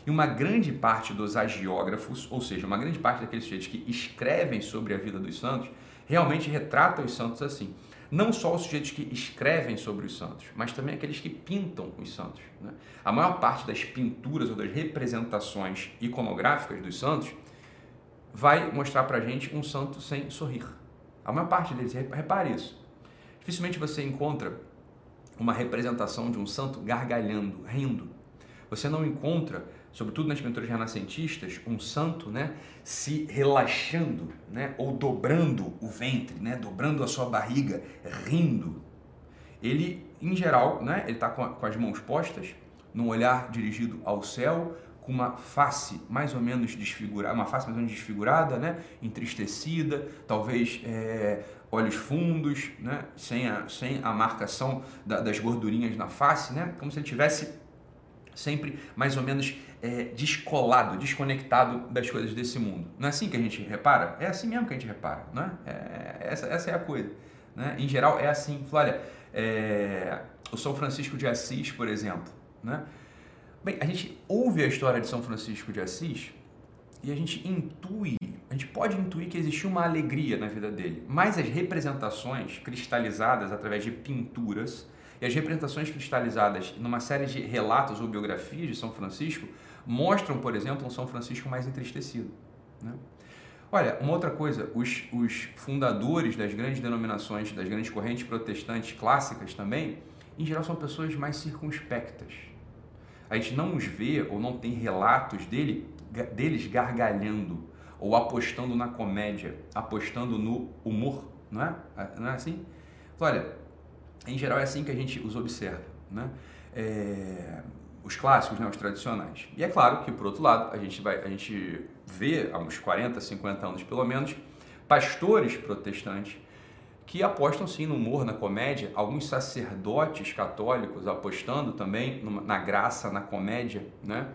E 0.06 0.10
uma 0.10 0.26
grande 0.26 0.72
parte 0.72 1.14
dos 1.14 1.36
agiógrafos, 1.36 2.32
ou 2.32 2.40
seja, 2.40 2.66
uma 2.66 2.78
grande 2.78 2.98
parte 2.98 3.20
daqueles 3.20 3.44
sujeitos 3.44 3.68
que 3.68 3.84
escrevem 3.90 4.62
sobre 4.62 4.94
a 4.94 4.98
vida 4.98 5.20
dos 5.20 5.38
santos, 5.38 5.70
realmente 6.08 6.50
retratam 6.50 7.04
os 7.04 7.14
santos 7.14 7.42
assim. 7.42 7.76
Não 8.10 8.32
só 8.32 8.56
os 8.56 8.62
sujeitos 8.62 8.92
que 8.92 9.02
escrevem 9.12 9.76
sobre 9.76 10.06
os 10.06 10.18
santos, 10.18 10.46
mas 10.56 10.72
também 10.72 10.96
aqueles 10.96 11.20
que 11.20 11.28
pintam 11.28 11.92
os 12.02 12.16
santos. 12.16 12.40
Né? 12.62 12.72
A 13.04 13.12
maior 13.12 13.42
parte 13.42 13.68
das 13.68 13.84
pinturas 13.84 14.50
ou 14.50 14.56
das 14.56 14.72
representações 14.72 15.90
iconográficas 16.00 16.82
dos 16.82 16.98
santos 16.98 17.34
vai 18.34 18.72
mostrar 18.72 19.04
para 19.04 19.20
gente 19.20 19.56
um 19.56 19.64
santo 19.64 20.02
sem 20.02 20.30
sorrir. 20.30 20.66
A 21.26 21.32
maior 21.32 21.48
parte 21.48 21.74
deles, 21.74 21.94
repare 21.94 22.54
isso. 22.54 22.80
Dificilmente 23.40 23.80
você 23.80 24.04
encontra 24.04 24.60
uma 25.40 25.54
representação 25.54 26.32
de 26.32 26.38
um 26.38 26.46
santo 26.46 26.80
gargalhando, 26.82 27.64
rindo. 27.66 28.10
Você 28.70 28.90
não 28.90 29.06
encontra 29.06 29.66
sobretudo 29.98 30.28
nas 30.28 30.40
pinturas 30.40 30.70
renascentistas, 30.70 31.60
um 31.66 31.80
santo, 31.80 32.30
né, 32.30 32.54
se 32.84 33.26
relaxando, 33.32 34.32
né, 34.48 34.76
ou 34.78 34.94
dobrando 34.94 35.74
o 35.82 35.88
ventre, 35.88 36.40
né, 36.40 36.56
dobrando 36.56 37.04
a 37.04 37.08
sua 37.08 37.26
barriga, 37.26 37.82
rindo. 38.28 38.80
Ele, 39.60 40.06
em 40.22 40.36
geral, 40.36 40.84
né, 40.84 41.04
ele 41.06 41.14
está 41.14 41.30
com, 41.30 41.48
com 41.50 41.66
as 41.66 41.76
mãos 41.76 42.00
postas, 42.00 42.54
num 42.94 43.08
olhar 43.08 43.50
dirigido 43.50 44.00
ao 44.06 44.22
céu, 44.22 44.78
com 45.08 45.14
uma 45.14 45.38
face 45.38 46.02
mais 46.10 46.36
ou 46.36 46.42
menos 46.42 46.76
desfigurada, 46.76 47.34
uma 47.34 47.46
face 47.46 47.66
mais 47.66 47.78
ou 47.78 47.82
menos 47.82 47.92
desfigurada, 47.94 48.58
né, 48.58 48.78
entristecida, 49.02 50.06
talvez 50.28 50.82
é, 50.84 51.46
olhos 51.72 51.96
fundos, 51.96 52.72
né, 52.78 53.06
sem 53.16 53.48
a, 53.48 53.70
sem 53.70 54.02
a 54.04 54.12
marcação 54.12 54.84
da, 55.06 55.22
das 55.22 55.40
gordurinhas 55.40 55.96
na 55.96 56.10
face, 56.10 56.52
né, 56.52 56.74
como 56.78 56.92
se 56.92 57.00
ele 57.00 57.06
tivesse 57.06 57.58
sempre 58.36 58.78
mais 58.98 59.16
ou 59.16 59.24
menos 59.24 59.56
é, 59.82 60.04
descolado, 60.14 60.98
desconectado 60.98 61.88
das 61.88 62.10
coisas 62.10 62.34
desse 62.34 62.60
mundo. 62.60 62.90
Não 63.00 63.08
é 63.08 63.10
assim 63.10 63.30
que 63.30 63.38
a 63.38 63.40
gente 63.40 63.62
repara? 63.62 64.18
É 64.20 64.28
assim 64.28 64.50
mesmo 64.50 64.68
que 64.68 64.74
a 64.74 64.78
gente 64.78 64.88
repara, 64.88 65.26
não 65.34 65.44
é? 65.44 65.52
é 65.66 66.18
essa, 66.20 66.48
essa 66.48 66.70
é 66.70 66.76
a 66.76 66.80
coisa. 66.80 67.10
Né? 67.56 67.78
Em 67.80 67.88
geral, 67.88 68.20
é 68.20 68.28
assim. 68.28 68.66
Olha, 68.72 69.02
é, 69.34 70.20
o 70.52 70.58
São 70.58 70.76
Francisco 70.76 71.16
de 71.16 71.26
Assis, 71.26 71.72
por 71.72 71.88
exemplo, 71.88 72.32
né? 72.62 72.84
Bem, 73.64 73.78
a 73.82 73.86
gente 73.86 74.18
ouve 74.28 74.64
a 74.64 74.68
história 74.68 75.02
de 75.02 75.08
São 75.08 75.22
Francisco 75.22 75.74
de 75.74 75.82
Assis 75.82 76.32
e 77.04 77.12
a 77.12 77.16
gente 77.16 77.46
intui, 77.48 78.16
a 78.50 78.54
gente 78.54 78.68
pode 78.68 78.96
intuir 78.96 79.28
que 79.30 79.38
existiu 79.38 79.70
uma 79.70 79.84
alegria 79.84 80.38
na 80.38 80.48
vida 80.48 80.72
dele, 80.72 81.04
mas 81.08 81.38
as 81.38 81.48
representações 81.48 82.60
cristalizadas 82.60 83.52
através 83.52 83.84
de 83.84 83.92
pinturas 83.92 84.88
e 85.20 85.26
as 85.26 85.34
representações 85.34 85.90
cristalizadas 85.90 86.76
numa 86.78 87.00
série 87.00 87.26
de 87.26 87.42
relatos 87.42 88.00
ou 88.00 88.08
biografias 88.08 88.68
de 88.68 88.76
São 88.76 88.92
Francisco 88.92 89.48
mostram, 89.86 90.38
por 90.38 90.56
exemplo, 90.56 90.86
um 90.86 90.90
São 90.90 91.08
Francisco 91.08 91.50
mais 91.50 91.68
entristecido. 91.68 92.30
Né? 92.82 92.94
Olha, 93.72 93.98
uma 94.00 94.14
outra 94.14 94.30
coisa, 94.30 94.72
os, 94.76 95.04
os 95.12 95.50
fundadores 95.56 96.36
das 96.36 96.54
grandes 96.54 96.80
denominações, 96.80 97.52
das 97.52 97.68
grandes 97.68 97.90
correntes 97.90 98.24
protestantes 98.24 98.98
clássicas 98.98 99.54
também, 99.54 99.98
em 100.38 100.46
geral 100.46 100.64
são 100.64 100.76
pessoas 100.76 101.16
mais 101.16 101.36
circunspectas. 101.38 102.34
A 103.30 103.36
gente 103.36 103.54
não 103.54 103.76
os 103.76 103.86
vê 103.86 104.26
ou 104.30 104.40
não 104.40 104.58
tem 104.58 104.72
relatos 104.72 105.46
dele, 105.46 105.88
deles 106.34 106.68
gargalhando 106.68 107.64
ou 108.00 108.16
apostando 108.16 108.76
na 108.76 108.88
comédia, 108.88 109.56
apostando 109.74 110.38
no 110.38 110.70
humor, 110.84 111.26
não 111.52 111.64
é? 111.64 111.76
Não 112.18 112.28
é 112.28 112.32
assim? 112.32 112.66
Olha, 113.20 113.46
em 114.26 114.38
geral 114.38 114.60
é 114.60 114.64
assim 114.64 114.84
que 114.84 114.92
a 114.92 114.96
gente 114.96 115.20
os 115.20 115.36
observa, 115.36 115.82
né? 116.12 116.30
É, 116.76 117.62
os 118.04 118.16
clássicos, 118.16 118.58
né, 118.58 118.68
os 118.68 118.78
tradicionais. 118.78 119.50
E 119.58 119.64
é 119.64 119.68
claro 119.68 120.04
que, 120.06 120.12
por 120.12 120.28
outro 120.28 120.42
lado, 120.42 120.74
a 120.74 120.78
gente, 120.78 121.02
vai, 121.02 121.22
a 121.22 121.28
gente 121.28 121.86
vê 122.06 122.50
há 122.54 122.58
uns 122.58 122.78
40, 122.78 123.20
50 123.20 123.68
anos 123.68 123.84
pelo 123.84 124.06
menos, 124.06 124.34
pastores 124.88 125.58
protestantes 125.58 126.38
que 127.08 127.24
apostam 127.24 127.66
sim 127.66 127.88
no 127.88 127.96
humor, 127.96 128.26
na 128.26 128.34
comédia, 128.34 128.92
alguns 128.94 129.28
sacerdotes 129.28 130.34
católicos 130.34 131.08
apostando 131.08 131.72
também 131.72 132.22
na 132.46 132.60
graça, 132.60 133.10
na 133.10 133.22
comédia, 133.22 133.88
né? 134.04 134.28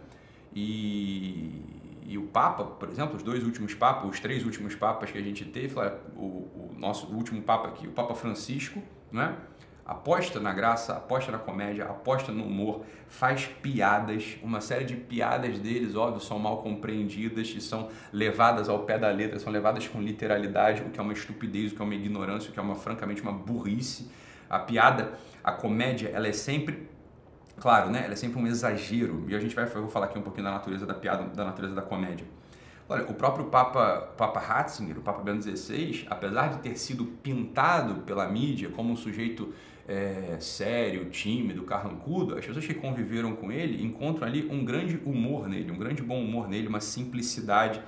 E, 0.54 2.00
e 2.06 2.16
o 2.16 2.22
Papa, 2.22 2.64
por 2.64 2.88
exemplo, 2.88 3.14
os 3.14 3.22
dois 3.22 3.44
últimos 3.44 3.74
papas, 3.74 4.10
os 4.10 4.18
três 4.20 4.44
últimos 4.46 4.74
papas 4.74 5.10
que 5.10 5.18
a 5.18 5.22
gente 5.22 5.44
teve, 5.44 5.74
o, 6.16 6.20
o 6.20 6.74
nosso 6.78 7.06
último 7.14 7.42
papa 7.42 7.68
aqui, 7.68 7.86
o 7.86 7.92
Papa 7.92 8.14
Francisco, 8.14 8.82
né? 9.12 9.36
Aposta 9.86 10.38
na 10.38 10.52
graça, 10.52 10.94
aposta 10.94 11.32
na 11.32 11.38
comédia, 11.38 11.84
aposta 11.84 12.30
no 12.30 12.44
humor, 12.44 12.84
faz 13.08 13.46
piadas, 13.46 14.38
uma 14.42 14.60
série 14.60 14.84
de 14.84 14.94
piadas 14.94 15.58
deles, 15.58 15.96
óbvio, 15.96 16.20
são 16.20 16.38
mal 16.38 16.62
compreendidas 16.62 17.48
e 17.48 17.60
são 17.60 17.88
levadas 18.12 18.68
ao 18.68 18.80
pé 18.80 18.98
da 18.98 19.10
letra, 19.10 19.38
são 19.38 19.52
levadas 19.52 19.86
com 19.88 20.00
literalidade, 20.00 20.82
o 20.82 20.90
que 20.90 21.00
é 21.00 21.02
uma 21.02 21.12
estupidez, 21.12 21.72
o 21.72 21.76
que 21.76 21.82
é 21.82 21.84
uma 21.84 21.94
ignorância, 21.94 22.50
o 22.50 22.52
que 22.52 22.58
é 22.58 22.62
uma 22.62 22.76
francamente 22.76 23.22
uma 23.22 23.32
burrice. 23.32 24.10
A 24.48 24.58
piada, 24.58 25.12
a 25.42 25.52
comédia, 25.52 26.10
ela 26.12 26.28
é 26.28 26.32
sempre 26.32 26.88
claro, 27.58 27.90
né? 27.90 28.02
Ela 28.04 28.12
é 28.12 28.16
sempre 28.16 28.40
um 28.40 28.46
exagero. 28.46 29.24
E 29.28 29.34
a 29.34 29.40
gente 29.40 29.54
vai 29.54 29.64
vou 29.66 29.88
falar 29.88 30.06
aqui 30.06 30.18
um 30.18 30.22
pouquinho 30.22 30.44
da 30.44 30.52
natureza 30.52 30.84
da 30.86 30.94
piada, 30.94 31.24
da 31.24 31.44
natureza 31.44 31.74
da 31.74 31.82
comédia. 31.82 32.26
Olha, 32.88 33.04
o 33.04 33.14
próprio 33.14 33.46
Papa, 33.46 34.12
Papa 34.16 34.40
Ratzinger, 34.40 34.98
o 34.98 35.00
Papa 35.00 35.22
Bento 35.22 35.42
XVI, 35.42 36.06
apesar 36.10 36.48
de 36.48 36.58
ter 36.58 36.76
sido 36.76 37.04
pintado 37.04 38.02
pela 38.02 38.28
mídia 38.28 38.68
como 38.68 38.92
um 38.92 38.96
sujeito 38.96 39.54
é, 39.88 40.36
sério, 40.40 41.06
tímido, 41.06 41.62
carrancudo, 41.62 42.36
as 42.36 42.46
pessoas 42.46 42.64
que 42.64 42.74
conviveram 42.74 43.34
com 43.34 43.50
ele 43.50 43.84
encontram 43.84 44.26
ali 44.26 44.48
um 44.50 44.64
grande 44.64 45.00
humor 45.04 45.48
nele, 45.48 45.70
um 45.70 45.78
grande 45.78 46.02
bom 46.02 46.22
humor 46.22 46.48
nele, 46.48 46.68
uma 46.68 46.80
simplicidade, 46.80 47.82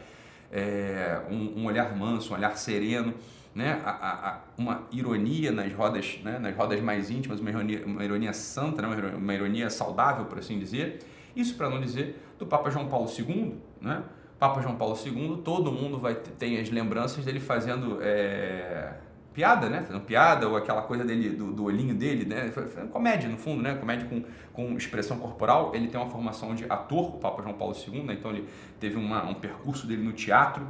é, 0.51 1.21
um, 1.31 1.61
um, 1.61 1.67
olhar 1.67 1.97
manso, 1.97 2.33
um 2.33 2.37
olhar 2.37 2.57
sereno, 2.57 3.15
né? 3.55 3.81
A, 3.85 3.91
a, 3.91 4.31
a, 4.31 4.41
uma 4.59 4.83
ironia 4.91 5.53
nas 5.53 5.73
rodas, 5.73 6.19
né? 6.25 6.39
nas 6.39 6.57
rodas 6.57 6.81
mais 6.81 7.11
íntimas, 7.11 7.39
uma 7.39 7.51
ironia, 7.51 7.85
uma 7.87 8.05
ironia 8.05 8.33
santa, 8.33 8.83
né? 8.83 9.15
uma, 9.17 9.35
ironia, 9.35 9.71
saudável, 9.71 10.25
por 10.25 10.39
assim 10.39 10.59
dizer. 10.59 10.99
Isso 11.37 11.57
para 11.57 11.71
não 11.71 11.81
dizer 11.81 12.21
do 12.39 12.47
Papa 12.47 12.71
João 12.71 12.89
Paulo 12.89 13.09
II, 13.09 13.55
né? 13.81 14.03
Papa 14.39 14.61
João 14.61 14.75
Paulo 14.77 14.99
II, 15.05 15.41
todo 15.45 15.71
mundo 15.71 15.99
vai 15.99 16.17
ter, 16.17 16.33
tem 16.33 16.61
as 16.61 16.69
lembranças 16.69 17.25
dele 17.25 17.39
fazendo 17.39 17.99
é, 18.03 18.95
piada, 19.35 19.69
né? 19.69 19.83
Fazendo 19.83 20.05
piada, 20.05 20.49
ou 20.49 20.57
aquela 20.57 20.83
coisa 20.83 21.05
dele, 21.05 21.31
do, 21.31 21.53
do 21.53 21.65
olhinho 21.65 21.95
dele, 21.95 22.25
né? 22.25 22.51
Comédia, 22.91 23.29
no 23.29 23.37
fundo, 23.37 23.61
né? 23.61 23.75
Comédia 23.75 24.07
com, 24.07 24.23
com 24.53 24.77
expressão 24.77 25.19
corporal. 25.19 25.73
Ele 25.75 25.89
tem 25.89 26.01
uma 26.01 26.09
formação 26.09 26.55
de 26.55 26.65
ator, 26.69 27.17
o 27.17 27.19
Papa 27.19 27.43
João 27.43 27.55
Paulo 27.55 27.75
II, 27.77 28.05
né? 28.05 28.15
Então 28.15 28.31
ele 28.31 28.49
teve 28.79 28.97
uma, 28.97 29.29
um 29.29 29.35
percurso 29.35 29.87
dele 29.87 30.03
no 30.03 30.13
teatro, 30.13 30.65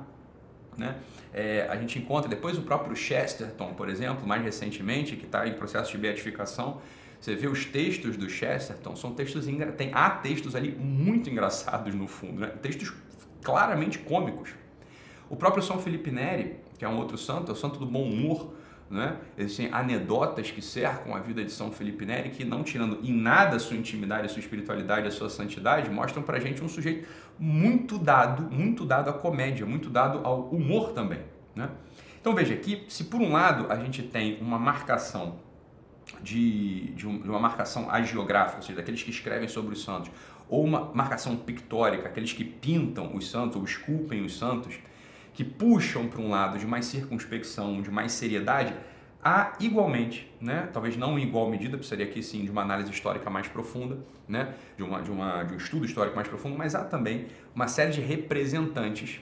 né? 0.77 0.97
É, 1.33 1.69
a 1.71 1.77
gente 1.77 1.99
encontra 1.99 2.29
depois 2.29 2.57
o 2.57 2.63
próprio 2.63 2.97
Chesterton, 2.97 3.75
por 3.75 3.89
exemplo, 3.89 4.27
mais 4.27 4.43
recentemente, 4.43 5.15
que 5.15 5.27
está 5.27 5.47
em 5.47 5.53
processo 5.53 5.93
de 5.93 5.99
beatificação. 5.99 6.81
Você 7.21 7.35
vê 7.35 7.47
os 7.47 7.65
textos 7.65 8.17
do 8.17 8.29
Chesterton, 8.29 8.97
são 8.97 9.15
textos 9.15 9.49
engra... 9.49 9.73
tem 9.73 9.91
há 9.95 10.11
textos 10.11 10.55
ali 10.55 10.73
muito 10.73 11.31
engraçados 11.31 11.95
no 11.95 12.07
fundo, 12.07 12.41
né? 12.41 12.49
textos 12.61 12.93
claramente 13.43 13.99
cômicos. 13.99 14.51
O 15.31 15.37
próprio 15.37 15.63
São 15.63 15.79
Felipe 15.79 16.11
Neri, 16.11 16.57
que 16.79 16.85
é 16.85 16.89
um 16.89 16.97
outro 16.97 17.17
santo, 17.17 17.51
é 17.51 17.53
o 17.53 17.57
santo 17.57 17.79
do 17.79 17.87
bom 17.87 18.03
humor, 18.03 18.53
né? 18.91 19.17
Existem 19.37 19.69
anedotas 19.73 20.51
que 20.51 20.61
cercam 20.61 21.15
a 21.15 21.21
vida 21.21 21.45
de 21.45 21.51
São 21.51 21.73
Felipe 21.73 22.05
Neri 22.05 22.31
que, 22.31 22.45
não 22.45 22.63
tirando 22.63 23.01
em 23.03 23.13
nada 23.13 23.57
a 23.57 23.59
sua 23.59 23.77
intimidade, 23.77 24.27
a 24.27 24.29
sua 24.29 24.41
espiritualidade, 24.41 25.09
a 25.09 25.11
sua 25.11 25.31
santidade, 25.31 25.91
mostram 25.91 26.23
pra 26.23 26.39
gente 26.39 26.63
um 26.63 26.69
sujeito 26.69 27.09
muito 27.39 27.99
dado, 27.99 28.51
muito 28.51 28.85
dado 28.85 29.11
à 29.11 29.13
comédia, 29.13 29.67
muito 29.67 29.91
dado 29.91 30.21
ao 30.25 30.49
humor 30.49 30.93
também, 30.93 31.21
né? 31.55 31.71
Então 32.21 32.35
veja 32.35 32.57
que 32.57 32.85
se 32.89 33.05
por 33.05 33.21
um 33.21 33.33
lado 33.33 33.71
a 33.71 33.77
gente 33.77 34.03
tem 34.03 34.39
uma 34.41 34.59
marcação 34.59 35.37
de, 36.23 36.93
de, 36.93 37.07
um, 37.07 37.21
de 37.21 37.29
uma 37.29 37.39
marcação 37.39 37.91
agiográfica, 37.91 38.57
ou 38.59 38.63
seja, 38.63 38.77
daqueles 38.77 39.03
que 39.03 39.11
escrevem 39.11 39.49
sobre 39.49 39.75
os 39.75 39.83
santos, 39.83 40.11
ou 40.49 40.65
uma 40.65 40.91
marcação 40.95 41.37
pictórica, 41.37 42.09
aqueles 42.09 42.33
que 42.33 42.45
pintam 42.45 43.15
os 43.15 43.31
santos 43.31 43.57
ou 43.57 43.65
esculpem 43.65 44.25
os 44.25 44.39
santos, 44.39 44.79
que 45.35 45.45
puxam 45.45 46.09
para 46.09 46.21
um 46.21 46.31
lado 46.31 46.59
de 46.59 46.67
mais 46.67 46.87
circunspecção, 46.87 47.83
de 47.83 47.91
mais 47.91 48.13
seriedade, 48.13 48.73
há 49.23 49.55
igualmente, 49.59 50.33
né, 50.41 50.69
talvez 50.73 50.97
não 50.97 51.19
em 51.19 51.25
igual 51.25 51.51
medida, 51.51 51.77
precisaria 51.77 52.07
aqui 52.07 52.23
sim 52.23 52.45
de 52.45 52.51
uma 52.51 52.63
análise 52.63 52.91
histórica 52.91 53.29
mais 53.29 53.49
profunda, 53.49 53.99
né, 54.29 54.55
de, 54.77 54.83
uma, 54.85 55.03
de, 55.03 55.11
uma, 55.11 55.43
de 55.43 55.55
um 55.55 55.57
estudo 55.57 55.85
histórico 55.85 56.15
mais 56.15 56.29
profundo, 56.29 56.57
mas 56.57 56.75
há 56.75 56.85
também 56.85 57.27
uma 57.55 57.67
série 57.67 57.91
de 57.91 58.01
representantes 58.01 59.21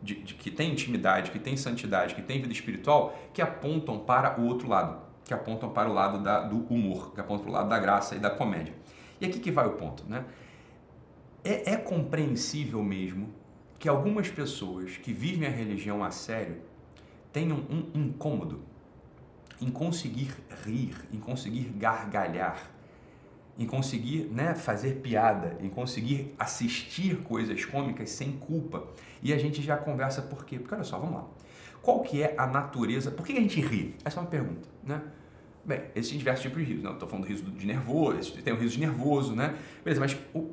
de, 0.00 0.14
de, 0.22 0.34
que 0.34 0.50
têm 0.52 0.70
intimidade, 0.70 1.32
que 1.32 1.38
têm 1.38 1.56
santidade, 1.56 2.14
que 2.14 2.22
têm 2.22 2.40
vida 2.40 2.52
espiritual, 2.52 3.18
que 3.34 3.42
apontam 3.42 3.98
para 3.98 4.40
o 4.40 4.46
outro 4.46 4.68
lado, 4.68 5.02
que 5.24 5.34
apontam 5.34 5.68
para 5.70 5.90
o 5.90 5.92
lado 5.92 6.22
da, 6.22 6.40
do 6.40 6.64
humor, 6.72 7.12
que 7.12 7.20
apontam 7.20 7.44
para 7.44 7.50
o 7.50 7.54
lado 7.54 7.68
da 7.68 7.78
graça 7.78 8.14
e 8.14 8.18
da 8.18 8.30
comédia. 8.30 8.74
E 9.20 9.26
aqui 9.26 9.40
que 9.40 9.50
vai 9.50 9.66
o 9.66 9.72
ponto, 9.72 10.04
né? 10.08 10.24
É, 11.42 11.72
é 11.72 11.76
compreensível 11.76 12.82
mesmo 12.82 13.39
que 13.80 13.88
algumas 13.88 14.28
pessoas 14.28 14.98
que 14.98 15.10
vivem 15.10 15.48
a 15.48 15.50
religião 15.50 16.04
a 16.04 16.10
sério 16.10 16.58
tenham 17.32 17.56
um 17.56 17.90
incômodo 17.94 18.60
em 19.58 19.70
conseguir 19.70 20.34
rir, 20.66 20.94
em 21.10 21.18
conseguir 21.18 21.72
gargalhar, 21.78 22.70
em 23.58 23.66
conseguir 23.66 24.24
né, 24.30 24.54
fazer 24.54 24.96
piada, 24.96 25.56
em 25.60 25.70
conseguir 25.70 26.34
assistir 26.38 27.22
coisas 27.22 27.64
cômicas 27.64 28.10
sem 28.10 28.32
culpa. 28.32 28.86
E 29.22 29.32
a 29.32 29.38
gente 29.38 29.62
já 29.62 29.78
conversa 29.78 30.20
por 30.20 30.44
quê? 30.44 30.58
Porque 30.58 30.74
olha 30.74 30.84
só, 30.84 30.98
vamos 30.98 31.14
lá. 31.14 31.26
Qual 31.80 32.02
que 32.02 32.22
é 32.22 32.34
a 32.36 32.46
natureza? 32.46 33.10
Por 33.10 33.24
que 33.24 33.32
a 33.32 33.40
gente 33.40 33.62
ri? 33.62 33.96
Essa 34.04 34.20
é 34.20 34.22
uma 34.22 34.28
pergunta, 34.28 34.68
né? 34.84 35.00
Bem, 35.64 35.84
existem 35.94 36.18
diversos 36.18 36.42
tipos 36.42 36.58
de 36.58 36.72
riso. 36.72 36.82
Não, 36.82 36.92
estou 36.92 37.08
falando 37.08 37.24
do 37.24 37.28
riso 37.28 37.44
de 37.44 37.66
nervoso, 37.66 38.42
tem 38.42 38.52
o 38.52 38.56
riso 38.56 38.74
de 38.74 38.80
nervoso, 38.80 39.34
né? 39.34 39.56
Beleza, 39.82 40.00
mas 40.00 40.16
o, 40.34 40.50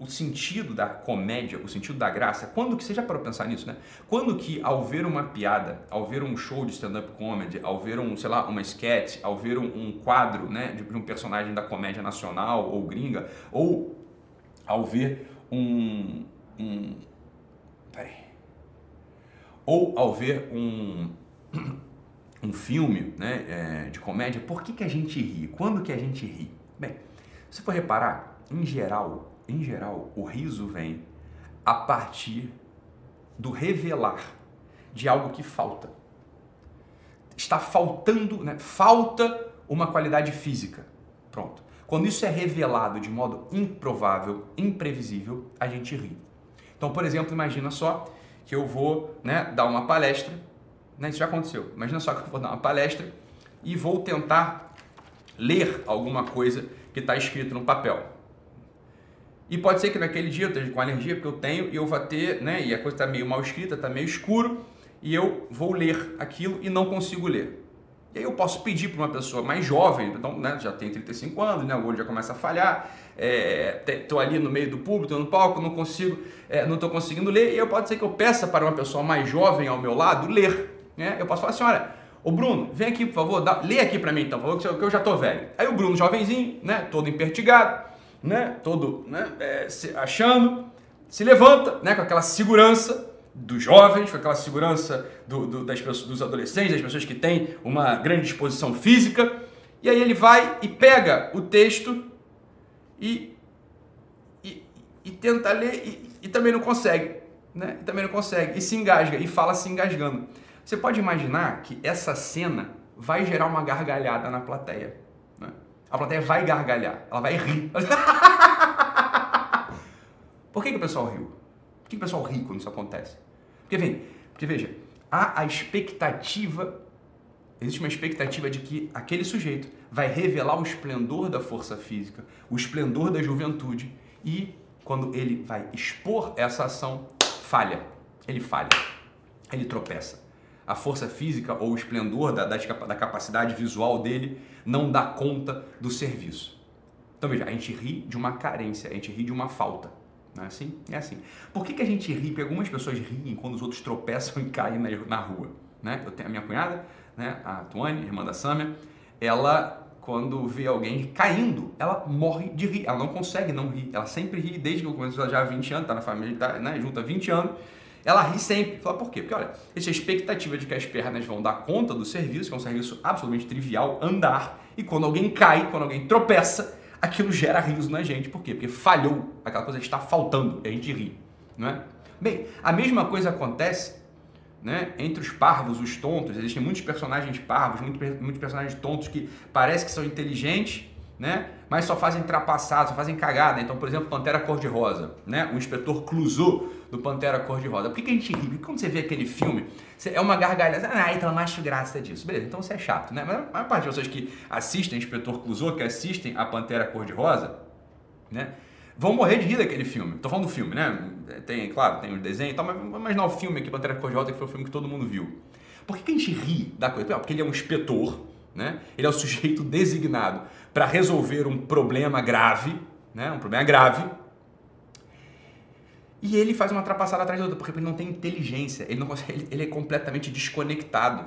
o 0.00 0.06
sentido 0.06 0.74
da 0.74 0.86
comédia, 0.86 1.58
o 1.58 1.68
sentido 1.68 1.98
da 1.98 2.08
graça, 2.08 2.46
quando 2.46 2.76
que 2.76 2.94
já 2.94 3.02
parou 3.02 3.22
pensar 3.22 3.46
nisso, 3.46 3.66
né? 3.66 3.76
Quando 4.08 4.36
que 4.36 4.60
ao 4.62 4.84
ver 4.84 5.04
uma 5.04 5.24
piada, 5.24 5.82
ao 5.90 6.06
ver 6.06 6.22
um 6.22 6.36
show 6.36 6.64
de 6.64 6.72
stand-up 6.72 7.12
comedy, 7.12 7.58
ao 7.62 7.80
ver 7.80 7.98
um, 7.98 8.16
sei 8.16 8.30
lá, 8.30 8.46
uma 8.46 8.60
sketch, 8.60 9.18
ao 9.22 9.36
ver 9.36 9.58
um, 9.58 9.64
um 9.64 9.92
quadro, 9.92 10.48
né, 10.48 10.72
de, 10.72 10.84
de, 10.84 10.96
um 10.96 11.02
personagem 11.02 11.52
da 11.52 11.62
comédia 11.62 12.02
nacional 12.02 12.70
ou 12.70 12.86
gringa, 12.86 13.28
ou 13.50 14.06
ao 14.66 14.84
ver 14.84 15.28
um, 15.50 16.24
um 16.58 16.96
peraí, 17.90 18.24
ou 19.66 19.98
ao 19.98 20.14
ver 20.14 20.48
um 20.52 21.10
um 22.40 22.52
filme, 22.52 23.14
né, 23.18 23.44
é, 23.48 23.90
de 23.90 23.98
comédia, 23.98 24.40
por 24.40 24.62
que 24.62 24.72
que 24.72 24.84
a 24.84 24.88
gente 24.88 25.20
ri? 25.20 25.48
Quando 25.48 25.82
que 25.82 25.92
a 25.92 25.98
gente 25.98 26.24
ri? 26.24 26.48
Bem, 26.78 26.94
se 27.50 27.62
for 27.62 27.74
reparar, 27.74 28.40
em 28.48 28.64
geral, 28.64 29.37
em 29.48 29.62
geral, 29.62 30.12
o 30.14 30.24
riso 30.24 30.66
vem 30.66 31.02
a 31.64 31.74
partir 31.74 32.52
do 33.38 33.50
revelar 33.50 34.20
de 34.92 35.08
algo 35.08 35.30
que 35.30 35.42
falta. 35.42 35.90
Está 37.36 37.58
faltando, 37.58 38.44
né? 38.44 38.58
falta 38.58 39.48
uma 39.68 39.86
qualidade 39.86 40.32
física. 40.32 40.86
Pronto. 41.30 41.62
Quando 41.86 42.06
isso 42.06 42.26
é 42.26 42.28
revelado 42.28 43.00
de 43.00 43.08
modo 43.08 43.46
improvável, 43.50 44.44
imprevisível, 44.56 45.50
a 45.58 45.66
gente 45.66 45.96
ri. 45.96 46.16
Então, 46.76 46.92
por 46.92 47.04
exemplo, 47.04 47.32
imagina 47.32 47.70
só 47.70 48.04
que 48.44 48.54
eu 48.54 48.66
vou 48.66 49.18
né, 49.24 49.52
dar 49.54 49.64
uma 49.64 49.86
palestra, 49.86 50.32
né, 50.98 51.08
isso 51.08 51.18
já 51.18 51.24
aconteceu, 51.24 51.70
imagina 51.74 52.00
só 52.00 52.14
que 52.14 52.26
eu 52.26 52.30
vou 52.30 52.40
dar 52.40 52.48
uma 52.48 52.58
palestra 52.58 53.12
e 53.62 53.76
vou 53.76 54.00
tentar 54.00 54.74
ler 55.38 55.82
alguma 55.86 56.24
coisa 56.24 56.68
que 56.92 57.00
está 57.00 57.16
escrito 57.16 57.54
no 57.54 57.62
papel. 57.62 58.17
E 59.50 59.56
pode 59.56 59.80
ser 59.80 59.90
que 59.90 59.98
naquele 59.98 60.28
dia 60.28 60.44
eu 60.44 60.48
esteja 60.48 60.70
com 60.70 60.80
alergia, 60.80 61.14
porque 61.14 61.28
eu 61.28 61.32
tenho, 61.32 61.68
e 61.72 61.76
eu 61.76 61.86
vou 61.86 61.98
ter, 62.00 62.42
né? 62.42 62.62
E 62.62 62.74
a 62.74 62.78
coisa 62.78 62.96
está 62.96 63.06
meio 63.06 63.26
mal 63.26 63.40
escrita, 63.40 63.74
está 63.74 63.88
meio 63.88 64.04
escuro, 64.04 64.64
e 65.02 65.14
eu 65.14 65.46
vou 65.50 65.72
ler 65.72 66.16
aquilo 66.18 66.58
e 66.62 66.68
não 66.68 66.86
consigo 66.86 67.26
ler. 67.26 67.64
E 68.14 68.18
aí 68.18 68.24
eu 68.24 68.32
posso 68.32 68.62
pedir 68.62 68.88
para 68.88 68.98
uma 69.04 69.08
pessoa 69.08 69.42
mais 69.42 69.64
jovem, 69.64 70.08
então 70.08 70.38
né, 70.38 70.58
já 70.60 70.72
tem 70.72 70.90
35 70.90 71.40
anos, 71.42 71.64
né, 71.66 71.74
o 71.74 71.86
olho 71.86 71.96
já 71.96 72.04
começa 72.04 72.32
a 72.32 72.34
falhar, 72.34 72.90
estou 73.86 74.20
é, 74.20 74.24
ali 74.24 74.38
no 74.38 74.50
meio 74.50 74.70
do 74.70 74.78
público, 74.78 75.14
no 75.14 75.26
palco, 75.26 75.60
não 75.60 75.70
consigo, 75.70 76.18
é, 76.48 76.66
não 76.66 76.74
estou 76.74 76.88
conseguindo 76.88 77.30
ler, 77.30 77.52
e 77.52 77.58
eu 77.58 77.66
pode 77.66 77.86
ser 77.86 77.96
que 77.96 78.02
eu 78.02 78.10
peça 78.10 78.46
para 78.46 78.64
uma 78.64 78.72
pessoa 78.72 79.04
mais 79.04 79.28
jovem 79.28 79.68
ao 79.68 79.78
meu 79.78 79.94
lado 79.94 80.26
ler. 80.26 80.90
Né? 80.96 81.16
Eu 81.18 81.26
posso 81.26 81.42
falar 81.42 81.52
assim, 81.52 81.64
olha, 81.64 81.98
Ô 82.24 82.32
Bruno, 82.32 82.70
vem 82.72 82.88
aqui, 82.88 83.06
por 83.06 83.14
favor, 83.14 83.40
dá, 83.40 83.60
lê 83.62 83.78
aqui 83.78 83.98
para 83.98 84.12
mim 84.12 84.22
então, 84.22 84.40
por 84.40 84.60
favor, 84.60 84.78
que 84.78 84.84
eu 84.84 84.90
já 84.90 84.98
tô 84.98 85.16
velho. 85.16 85.48
Aí 85.56 85.68
o 85.68 85.72
Bruno, 85.72 85.96
jovenzinho, 85.96 86.58
né, 86.62 86.88
todo 86.90 87.08
impertigado, 87.08 87.88
né, 88.22 88.56
todo 88.62 89.04
né, 89.06 89.32
é, 89.38 89.68
se 89.68 89.96
achando, 89.96 90.66
se 91.08 91.24
levanta, 91.24 91.78
né, 91.82 91.94
com 91.94 92.02
aquela 92.02 92.22
segurança 92.22 93.08
dos 93.34 93.62
jovens, 93.62 94.10
com 94.10 94.16
aquela 94.16 94.34
segurança 94.34 95.08
do, 95.26 95.46
do, 95.46 95.64
das 95.64 95.80
pessoas, 95.80 96.08
dos 96.08 96.22
adolescentes, 96.22 96.72
das 96.72 96.82
pessoas 96.82 97.04
que 97.04 97.14
têm 97.14 97.56
uma 97.62 97.96
grande 97.96 98.22
disposição 98.22 98.74
física, 98.74 99.42
e 99.82 99.88
aí 99.88 100.00
ele 100.00 100.14
vai 100.14 100.58
e 100.60 100.68
pega 100.68 101.30
o 101.34 101.42
texto 101.42 102.04
e, 103.00 103.36
e, 104.42 104.64
e 105.04 105.10
tenta 105.12 105.52
ler 105.52 105.74
e, 105.74 106.10
e, 106.22 106.28
também 106.28 106.52
não 106.52 106.60
consegue, 106.60 107.16
né, 107.54 107.78
e 107.80 107.84
também 107.84 108.02
não 108.04 108.10
consegue, 108.10 108.58
e 108.58 108.60
se 108.60 108.74
engasga, 108.74 109.16
e 109.16 109.26
fala 109.26 109.54
se 109.54 109.68
engasgando. 109.68 110.26
Você 110.64 110.76
pode 110.76 110.98
imaginar 110.98 111.62
que 111.62 111.78
essa 111.82 112.14
cena 112.14 112.70
vai 112.96 113.24
gerar 113.24 113.46
uma 113.46 113.62
gargalhada 113.62 114.28
na 114.28 114.40
plateia. 114.40 114.96
A 115.90 115.96
plateia 115.96 116.20
vai 116.20 116.44
gargalhar, 116.44 117.06
ela 117.10 117.20
vai 117.20 117.36
rir. 117.36 117.70
Por 120.52 120.62
que, 120.62 120.70
que 120.70 120.76
o 120.76 120.80
pessoal 120.80 121.06
riu? 121.06 121.26
Por 121.82 121.88
que, 121.88 121.90
que 121.90 121.96
o 121.96 122.00
pessoal 122.00 122.22
ri 122.22 122.40
quando 122.40 122.60
isso 122.60 122.68
acontece? 122.68 123.16
Porque, 123.62 123.78
vem, 123.78 124.02
porque 124.32 124.44
veja, 124.44 124.70
há 125.10 125.40
a 125.40 125.44
expectativa, 125.44 126.80
existe 127.60 127.80
uma 127.80 127.88
expectativa 127.88 128.50
de 128.50 128.58
que 128.58 128.90
aquele 128.92 129.24
sujeito 129.24 129.68
vai 129.90 130.06
revelar 130.08 130.58
o 130.58 130.62
esplendor 130.62 131.28
da 131.28 131.40
força 131.40 131.76
física, 131.76 132.24
o 132.50 132.56
esplendor 132.56 133.10
da 133.10 133.22
juventude 133.22 133.94
e 134.24 134.54
quando 134.84 135.14
ele 135.14 135.42
vai 135.42 135.66
expor 135.72 136.34
essa 136.36 136.64
ação, 136.64 137.08
falha. 137.42 137.82
Ele 138.26 138.40
falha. 138.40 138.68
Ele 139.52 139.64
tropeça 139.64 140.27
a 140.68 140.74
força 140.74 141.08
física 141.08 141.54
ou 141.54 141.72
o 141.72 141.74
esplendor 141.74 142.34
da, 142.34 142.44
da, 142.44 142.56
da 142.58 142.94
capacidade 142.94 143.54
visual 143.54 144.02
dele 144.02 144.38
não 144.66 144.92
dá 144.92 145.02
conta 145.02 145.64
do 145.80 145.90
serviço. 145.90 146.60
Então 147.16 147.30
veja, 147.30 147.46
a 147.46 147.50
gente 147.50 147.72
ri 147.72 148.02
de 148.02 148.18
uma 148.18 148.32
carência, 148.32 148.90
a 148.90 148.92
gente 148.92 149.10
ri 149.10 149.24
de 149.24 149.32
uma 149.32 149.48
falta. 149.48 149.90
Não 150.36 150.44
é 150.44 150.46
assim? 150.46 150.78
É 150.90 150.98
assim. 150.98 151.18
Por 151.54 151.64
que, 151.64 151.72
que 151.72 151.80
a 151.80 151.86
gente 151.86 152.12
ri? 152.12 152.28
Porque 152.28 152.42
algumas 152.42 152.68
pessoas 152.68 152.98
riem 152.98 153.34
quando 153.34 153.54
os 153.54 153.62
outros 153.62 153.80
tropeçam 153.80 154.42
e 154.44 154.50
caem 154.50 154.78
na, 154.78 154.90
na 154.90 155.16
rua. 155.16 155.48
Né? 155.82 156.02
Eu 156.04 156.12
tenho 156.12 156.28
a 156.28 156.30
minha 156.30 156.42
cunhada, 156.42 156.84
né, 157.16 157.40
a 157.44 157.56
Tuane, 157.64 158.02
irmã 158.02 158.22
da 158.22 158.34
Samia, 158.34 158.76
ela, 159.18 159.90
quando 160.02 160.46
vê 160.46 160.66
alguém 160.66 161.06
caindo, 161.06 161.72
ela 161.78 162.04
morre 162.06 162.50
de 162.50 162.66
rir. 162.66 162.84
Ela 162.86 162.98
não 162.98 163.08
consegue 163.08 163.52
não 163.52 163.70
rir. 163.70 163.88
Ela 163.90 164.06
sempre 164.06 164.38
ri, 164.38 164.58
desde 164.58 164.82
que 164.82 164.86
eu 164.86 164.92
conheço 164.92 165.18
ela 165.18 165.30
já 165.30 165.40
há 165.40 165.44
20 165.44 165.72
anos, 165.72 165.84
está 165.84 165.94
na 165.94 166.02
família, 166.02 166.36
tá, 166.36 166.58
né, 166.58 166.78
junto 166.78 167.00
há 167.00 167.02
20 167.02 167.30
anos 167.30 167.52
ela 168.08 168.22
ri 168.22 168.38
sempre. 168.38 168.78
Fala 168.78 168.96
por 168.96 169.10
quê? 169.10 169.20
Porque 169.20 169.34
olha, 169.34 169.50
existe 169.76 169.90
a 169.90 169.92
expectativa 169.92 170.56
de 170.56 170.64
que 170.64 170.72
as 170.72 170.86
pernas 170.86 171.26
vão 171.26 171.42
dar 171.42 171.66
conta 171.66 171.92
do 171.92 172.06
serviço, 172.06 172.48
que 172.48 172.54
é 172.54 172.56
um 172.56 172.60
serviço 172.60 172.98
absolutamente 173.04 173.44
trivial, 173.44 173.98
andar, 174.00 174.64
e 174.78 174.82
quando 174.82 175.04
alguém 175.04 175.28
cai, 175.28 175.70
quando 175.70 175.82
alguém 175.82 176.06
tropeça, 176.06 176.78
aquilo 177.02 177.30
gera 177.30 177.60
riso 177.60 177.90
na 177.90 178.02
gente. 178.02 178.30
Por 178.30 178.40
quê? 178.40 178.54
Porque 178.54 178.66
falhou, 178.66 179.34
aquela 179.44 179.62
coisa 179.62 179.78
está 179.78 179.98
faltando, 179.98 180.62
e 180.64 180.68
a 180.68 180.70
gente 180.70 180.90
ri. 180.90 181.18
Não 181.54 181.68
é? 181.68 181.82
Bem, 182.18 182.46
a 182.62 182.72
mesma 182.72 183.04
coisa 183.04 183.28
acontece 183.28 183.96
né, 184.62 184.94
entre 184.98 185.20
os 185.20 185.28
parvos, 185.28 185.78
os 185.78 185.96
tontos. 185.96 186.34
Existem 186.34 186.62
muitos 186.62 186.80
personagens 186.80 187.38
parvos, 187.38 187.82
muitos, 187.82 188.20
muitos 188.22 188.40
personagens 188.40 188.74
tontos 188.80 189.08
que 189.08 189.28
parecem 189.52 189.86
que 189.86 189.92
são 189.92 190.02
inteligentes, 190.02 190.86
né? 191.18 191.50
Mas 191.68 191.84
só 191.84 191.94
fazem 191.94 192.22
trapaçado, 192.22 192.88
só 192.88 192.94
fazem 192.94 193.16
cagada. 193.16 193.60
Então, 193.60 193.76
por 193.76 193.86
exemplo, 193.86 194.06
Pantera 194.06 194.40
Cor-de-Rosa, 194.40 195.14
né? 195.26 195.50
O 195.52 195.58
inspetor 195.58 196.04
Clouseau 196.04 196.77
do 196.90 196.98
Pantera 196.98 197.40
Cor-de-Rosa. 197.40 197.90
Por 197.90 197.96
que, 197.96 198.02
que 198.02 198.10
a 198.10 198.14
gente 198.14 198.32
ri? 198.32 198.48
Porque 198.48 198.64
quando 198.64 198.78
você 198.78 198.88
vê 198.88 199.00
aquele 199.00 199.26
filme, 199.26 199.66
é 200.06 200.20
uma 200.20 200.36
gargalhada. 200.36 200.90
Ah, 200.92 201.12
então 201.12 201.30
eu 201.30 201.38
acho 201.38 201.60
graça 201.60 202.00
disso. 202.00 202.26
Beleza, 202.26 202.46
então 202.46 202.62
você 202.62 202.74
é 202.74 202.78
chato, 202.78 203.12
né? 203.12 203.24
Mas 203.26 203.36
a 203.36 203.52
maior 203.52 203.68
parte 203.68 203.84
de 203.84 203.94
vocês 203.94 204.06
que 204.06 204.32
assistem 204.48 204.98
Inspetor 204.98 205.40
Clouseau, 205.40 205.76
que 205.76 205.82
assistem 205.82 206.36
a 206.36 206.44
Pantera 206.44 206.86
Cor-de-Rosa, 206.86 207.58
né? 208.30 208.54
Vão 208.96 209.12
morrer 209.12 209.38
de 209.38 209.46
rir 209.46 209.58
daquele 209.58 209.84
filme. 209.84 210.18
Tô 210.18 210.28
falando 210.28 210.46
do 210.46 210.50
filme, 210.50 210.74
né? 210.74 211.10
Tem, 211.46 211.68
claro, 211.68 212.00
tem 212.00 212.14
o 212.14 212.18
desenho 212.18 212.50
e 212.50 212.54
tal, 212.54 212.64
mas 212.64 212.76
vamos 212.76 212.98
imaginar 212.98 213.26
o 213.26 213.30
filme 213.30 213.60
aqui, 213.60 213.70
Pantera 213.70 213.94
Cor-de-Rosa, 213.94 214.32
que 214.32 214.38
foi 214.38 214.46
o 214.46 214.50
filme 214.50 214.64
que 214.64 214.70
todo 214.70 214.88
mundo 214.88 215.06
viu. 215.06 215.40
Por 215.86 215.96
que, 215.96 216.02
que 216.02 216.12
a 216.12 216.18
gente 216.18 216.32
ri 216.32 216.74
da 216.78 216.90
coisa? 216.90 217.18
Porque 217.18 217.32
ele 217.32 217.42
é 217.42 217.44
um 217.44 217.50
inspetor, 217.50 218.26
né? 218.54 218.80
Ele 218.96 219.06
é 219.06 219.10
o 219.10 219.12
sujeito 219.14 219.62
designado 219.62 220.42
para 220.74 220.84
resolver 220.84 221.46
um 221.46 221.58
problema 221.58 222.20
grave, 222.20 222.74
né? 223.14 223.30
Um 223.30 223.38
problema 223.38 223.64
grave. 223.64 224.04
E 226.20 226.36
ele 226.36 226.52
faz 226.52 226.72
uma 226.72 226.80
ultrapassada 226.80 227.22
atrás 227.22 227.38
da 227.38 227.44
outra, 227.46 227.58
porque 227.58 227.78
ele 227.78 227.84
não 227.84 227.94
tem 227.94 228.08
inteligência, 228.08 228.84
ele, 228.88 228.98
não 228.98 229.06
consegue, 229.06 229.46
ele 229.50 229.62
é 229.62 229.66
completamente 229.66 230.30
desconectado. 230.30 231.24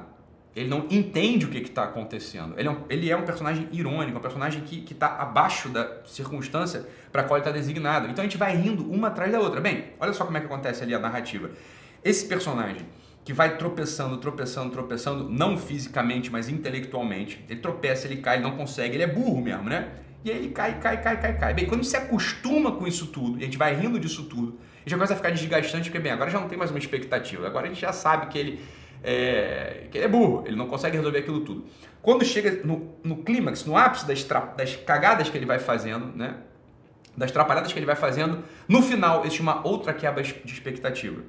Ele 0.54 0.68
não 0.68 0.86
entende 0.90 1.46
o 1.46 1.50
que 1.50 1.60
está 1.60 1.86
acontecendo. 1.86 2.56
Ele 2.58 2.68
é, 2.68 2.72
um, 2.72 2.78
ele 2.90 3.10
é 3.10 3.16
um 3.16 3.24
personagem 3.24 3.70
irônico, 3.72 4.18
um 4.18 4.22
personagem 4.22 4.62
que 4.64 4.92
está 4.92 5.16
abaixo 5.16 5.70
da 5.70 6.04
circunstância 6.04 6.86
para 7.10 7.22
a 7.22 7.24
qual 7.24 7.38
ele 7.38 7.48
está 7.48 7.58
designado. 7.58 8.10
Então 8.10 8.22
a 8.22 8.28
gente 8.28 8.38
vai 8.38 8.54
rindo 8.54 8.84
uma 8.92 9.08
atrás 9.08 9.32
da 9.32 9.40
outra. 9.40 9.62
Bem, 9.62 9.86
olha 9.98 10.12
só 10.12 10.26
como 10.26 10.36
é 10.36 10.42
que 10.42 10.48
acontece 10.48 10.84
ali 10.84 10.94
a 10.94 11.00
narrativa. 11.00 11.52
Esse 12.04 12.26
personagem 12.26 12.86
que 13.24 13.32
vai 13.32 13.58
tropeçando, 13.58 14.18
tropeçando, 14.18 14.72
tropeçando, 14.72 15.30
não 15.30 15.58
fisicamente, 15.58 16.30
mas 16.30 16.50
intelectualmente. 16.50 17.46
Ele 17.48 17.60
tropeça, 17.60 18.08
ele 18.08 18.18
cai, 18.18 18.38
ele 18.38 18.44
não 18.44 18.58
consegue, 18.58 18.96
ele 18.96 19.04
é 19.04 19.08
burro 19.08 19.42
mesmo, 19.42 19.70
né? 19.70 19.90
E 20.24 20.32
aí 20.32 20.38
ele 20.38 20.50
cai, 20.50 20.80
cai, 20.80 21.02
cai, 21.02 21.20
cai, 21.20 21.38
cai. 21.38 21.54
Bem, 21.54 21.66
quando 21.66 21.84
se 21.84 21.96
acostuma 21.96 22.72
com 22.74 22.88
isso 22.88 23.08
tudo, 23.08 23.38
e 23.38 23.42
a 23.42 23.46
gente 23.46 23.58
vai 23.58 23.76
rindo 23.76 24.00
disso 24.00 24.24
tudo, 24.24 24.60
e 24.86 24.90
já 24.90 24.96
começa 24.96 25.14
a 25.14 25.16
ficar 25.16 25.32
desgastante, 25.32 25.90
porque, 25.90 26.00
bem, 26.00 26.12
agora 26.12 26.30
já 26.30 26.40
não 26.40 26.48
tem 26.48 26.58
mais 26.58 26.72
uma 26.72 26.80
expectativa, 26.80 27.48
agora 27.48 27.66
a 27.66 27.70
gente 27.70 27.82
já 27.82 27.94
sabe 27.94 28.28
que 28.28 28.38
ele 28.38 28.62
é, 29.04 29.88
que 29.90 29.98
ele 29.98 30.06
é 30.06 30.08
burro, 30.08 30.44
ele 30.46 30.56
não 30.56 30.68
consegue 30.68 30.98
resolver 30.98 31.20
aquilo 31.20 31.42
tudo. 31.42 31.66
Quando 32.02 32.24
chega 32.24 32.62
no, 32.64 32.96
no 33.04 33.18
clímax, 33.18 33.66
no 33.66 33.76
ápice 33.76 34.08
das, 34.08 34.24
das 34.56 34.76
cagadas 34.76 35.30
que 35.30 35.38
ele 35.38 35.46
vai 35.46 35.60
fazendo, 35.60 36.06
né? 36.16 36.36
Das 37.16 37.32
trapalhadas 37.32 37.74
que 37.74 37.80
ele 37.80 37.86
vai 37.86 37.96
fazendo, 37.96 38.44
no 38.68 38.82
final 38.82 39.22
existe 39.22 39.42
uma 39.42 39.66
outra 39.68 39.94
quebra 39.94 40.24
de 40.24 40.54
expectativa. 40.54 41.22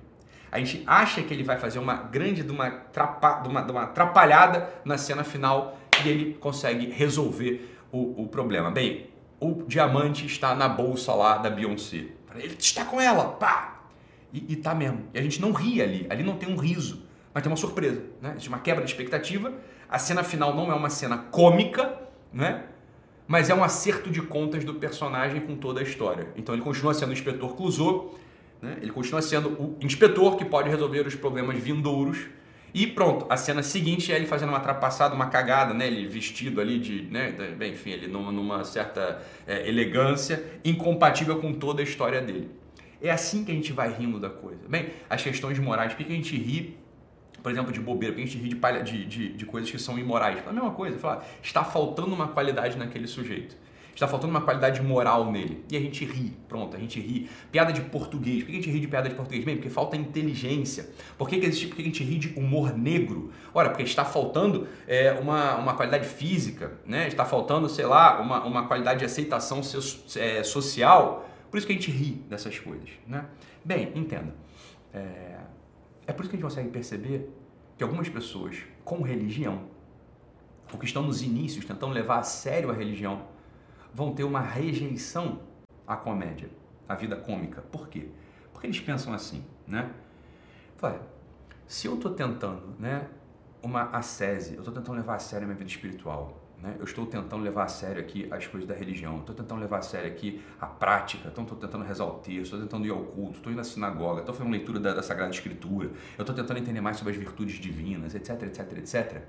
A 0.51 0.59
gente 0.59 0.83
acha 0.87 1.23
que 1.23 1.33
ele 1.33 1.43
vai 1.43 1.59
fazer 1.59 1.79
uma 1.79 1.95
grande, 1.95 2.43
de 2.43 2.53
uma, 2.53 2.71
trapa, 2.71 3.41
de 3.41 3.49
uma, 3.49 3.62
de 3.62 3.73
uma 3.73 3.83
atrapalhada 3.85 4.69
na 4.85 4.99
cena 4.99 5.25
final 5.25 5.79
e 6.05 6.09
ele 6.09 6.35
consegue 6.35 6.91
resolver 6.91 7.79
o, 7.91 8.23
o 8.23 8.29
problema. 8.29 8.71
Bem, 8.71 9.09
o 9.41 9.65
diamante 9.67 10.27
está 10.27 10.55
na 10.55 10.69
bolsa 10.69 11.15
lá 11.15 11.38
da 11.38 11.51
Beyoncé. 11.51 12.05
Ele 12.37 12.57
está 12.59 12.85
com 12.85 13.01
ela, 13.01 13.33
pá! 13.33 13.83
E, 14.33 14.53
e 14.53 14.57
tá 14.57 14.75
mesmo. 14.75 15.09
E 15.12 15.18
a 15.18 15.23
gente 15.23 15.40
não 15.40 15.53
ri 15.53 15.83
ali, 15.83 16.07
ali 16.09 16.23
não 16.23 16.37
tem 16.37 16.49
um 16.49 16.57
riso, 16.57 17.03
mas 17.35 17.42
tem 17.42 17.51
uma 17.51 17.57
surpresa, 17.57 18.03
né? 18.21 18.31
Existe 18.31 18.49
uma 18.49 18.59
quebra 18.59 18.85
de 18.85 18.90
expectativa. 18.90 19.53
A 19.88 19.99
cena 19.99 20.25
final 20.25 20.55
não 20.55 20.71
é 20.71 20.75
uma 20.75 20.88
cena 20.88 21.18
cômica, 21.18 22.01
né? 22.33 22.64
Mas 23.27 23.51
é 23.51 23.55
um 23.55 23.62
acerto 23.62 24.11
de 24.11 24.21
contas 24.23 24.64
do 24.64 24.75
personagem 24.75 25.40
com 25.40 25.57
toda 25.57 25.81
a 25.81 25.83
história. 25.83 26.29
Então 26.37 26.55
ele 26.55 26.62
continua 26.62 26.95
sendo 26.95 27.11
o 27.11 27.12
inspetor 27.12 27.55
Clouseau, 27.55 28.18
né? 28.61 28.79
Ele 28.81 28.90
continua 28.90 29.21
sendo 29.21 29.49
o 29.51 29.77
inspetor 29.83 30.37
que 30.37 30.45
pode 30.45 30.68
resolver 30.68 31.07
os 31.07 31.14
problemas 31.14 31.59
vindouros. 31.59 32.27
E 32.74 32.87
pronto, 32.87 33.26
a 33.28 33.37
cena 33.37 33.62
seguinte 33.62 34.11
é 34.12 34.16
ele 34.16 34.26
fazendo 34.26 34.48
uma 34.48 34.61
trapaçada, 34.61 35.14
uma 35.14 35.26
cagada, 35.26 35.74
né? 35.74 35.87
Ele 35.87 36.06
vestido 36.06 36.61
ali 36.61 36.78
de, 36.78 37.02
né? 37.02 37.32
Bem, 37.56 37.72
enfim, 37.72 37.90
ele 37.90 38.06
numa, 38.06 38.32
numa 38.32 38.64
certa 38.64 39.22
é, 39.46 39.68
elegância, 39.68 40.42
incompatível 40.64 41.38
com 41.38 41.52
toda 41.52 41.82
a 41.82 41.85
história 41.85 42.20
dele. 42.20 42.50
É 43.00 43.11
assim 43.11 43.44
que 43.44 43.50
a 43.50 43.54
gente 43.54 43.72
vai 43.72 43.92
rindo 43.92 44.18
da 44.18 44.30
coisa. 44.30 44.61
Bem, 44.68 44.87
as 45.11 45.22
questões 45.22 45.58
morais, 45.58 45.92
por 45.92 46.06
que 46.06 46.12
a 46.12 46.16
gente 46.16 46.37
ri, 46.37 46.78
por 47.42 47.52
exemplo, 47.52 47.72
de 47.72 47.80
bobeira, 47.80 48.14
por 48.14 48.18
que 48.18 48.22
a 48.22 48.26
gente 48.26 48.38
ri 48.38 48.48
de, 48.48 48.56
palha, 48.56 48.82
de, 48.82 49.04
de, 49.04 49.32
de 49.32 49.44
coisas 49.44 49.70
que 49.70 49.78
são 49.78 49.98
imorais? 49.98 50.38
É 50.38 50.48
a 50.48 50.52
mesma 50.52 50.70
coisa, 50.70 50.98
falar, 50.98 51.26
está 51.42 51.64
faltando 51.64 52.14
uma 52.14 52.28
qualidade 52.28 52.78
naquele 52.78 53.06
sujeito. 53.06 53.56
Está 53.94 54.09
faltando 54.09 54.31
uma 54.31 54.40
qualidade 54.40 54.83
moral 54.83 55.31
nele. 55.31 55.64
E 55.70 55.76
a 55.76 55.81
gente 55.81 56.05
ri, 56.05 56.37
pronto, 56.48 56.76
a 56.76 56.81
gente 56.81 56.98
ri. 56.98 57.28
Piada 57.50 57.72
de 57.72 57.83
português. 57.83 58.42
Por 58.42 58.46
que 58.46 58.52
a 58.52 58.55
gente 58.57 58.70
ri 58.70 58.81
de 58.81 58.88
piada 58.88 59.09
de 59.09 59.14
português? 59.14 59.44
Bem, 59.44 59.57
porque 59.57 59.68
falta 59.68 59.96
inteligência. 59.96 60.88
Por 61.18 61.28
que, 61.28 61.38
que 61.38 61.46
existe? 61.46 61.66
Por 61.66 61.76
que 61.76 61.83
a 61.83 61.85
gente 61.85 62.02
ri 62.02 62.18
de 62.18 62.28
humor 62.38 62.76
negro? 62.76 63.31
Ora, 63.52 63.68
porque 63.68 63.83
está 63.83 64.05
faltando 64.05 64.66
é, 64.87 65.12
uma, 65.12 65.57
uma 65.57 65.74
qualidade 65.74 66.07
física, 66.07 66.72
né? 66.87 67.07
Está 67.07 67.24
faltando, 67.24 67.68
sei 67.68 67.85
lá, 67.85 68.20
uma, 68.20 68.44
uma 68.44 68.66
qualidade 68.66 69.00
de 69.00 69.05
aceitação 69.05 69.61
é, 70.16 70.42
social. 70.42 71.28
Por 71.50 71.59
isso 71.59 71.66
que 71.66 71.72
a 71.72 71.76
gente 71.76 71.90
ri 71.90 72.12
dessas 72.31 72.59
coisas, 72.59 72.88
né? 73.07 73.26
Bem, 73.64 73.92
entenda. 73.94 74.35
É, 74.92 75.37
é 76.07 76.12
por 76.12 76.22
isso 76.22 76.31
que 76.31 76.37
a 76.37 76.38
gente 76.38 76.48
consegue 76.48 76.70
perceber 76.70 77.31
que 77.76 77.85
algumas 77.85 78.09
pessoas 78.09 78.57
com 78.85 79.02
religião, 79.02 79.64
ou 80.72 80.78
que 80.78 80.87
estão 80.87 81.02
nos 81.02 81.22
inícios 81.22 81.64
tentando 81.64 81.92
levar 81.92 82.18
a 82.18 82.22
sério 82.22 82.70
a 82.70 82.74
religião, 82.74 83.22
vão 83.94 84.14
ter 84.14 84.24
uma 84.24 84.40
rejeição 84.40 85.40
à 85.87 85.96
comédia, 85.96 86.50
à 86.88 86.94
vida 86.94 87.16
cômica. 87.16 87.62
Por 87.62 87.88
quê? 87.88 88.09
Porque 88.52 88.66
eles 88.66 88.81
pensam 88.81 89.12
assim, 89.12 89.44
né? 89.66 89.90
Fala, 90.76 91.00
se 91.66 91.87
eu 91.87 91.94
estou 91.94 92.12
tentando, 92.12 92.74
né, 92.78 93.09
uma 93.62 93.85
ascese, 93.90 94.55
eu 94.55 94.61
estou 94.61 94.74
tentando 94.74 94.96
levar 94.96 95.16
a 95.16 95.18
sério 95.18 95.44
a 95.44 95.46
minha 95.46 95.59
vida 95.59 95.70
espiritual. 95.70 96.42
Né? 96.62 96.76
Eu 96.78 96.85
estou 96.85 97.07
tentando 97.07 97.42
levar 97.42 97.64
a 97.64 97.68
sério 97.68 98.00
aqui 98.00 98.28
as 98.31 98.46
coisas 98.46 98.68
da 98.68 98.74
religião, 98.74 99.18
estou 99.18 99.35
tentando 99.35 99.61
levar 99.61 99.78
a 99.78 99.83
sério 99.83 100.11
aqui 100.11 100.40
a 100.61 100.66
prática, 100.66 101.28
então 101.28 101.42
estou 101.42 101.59
tentando 101.59 101.85
rezar 101.85 102.05
o 102.05 102.18
texto, 102.20 102.44
estou 102.44 102.61
tentando 102.61 102.87
ir 102.87 102.90
ao 102.90 103.02
culto, 103.02 103.38
estou 103.38 103.52
indo 103.52 103.61
à 103.61 103.64
sinagoga, 103.64 104.20
estou 104.20 104.35
fazendo 104.35 104.52
leitura 104.52 104.78
da, 104.78 104.94
da 104.94 105.02
Sagrada 105.02 105.33
Escritura, 105.33 105.90
eu 106.16 106.22
estou 106.22 106.35
tentando 106.35 106.59
entender 106.59 106.81
mais 106.81 106.96
sobre 106.96 107.12
as 107.12 107.18
virtudes 107.18 107.57
divinas, 107.57 108.14
etc, 108.14 108.42
etc, 108.42 108.78
etc. 108.78 109.22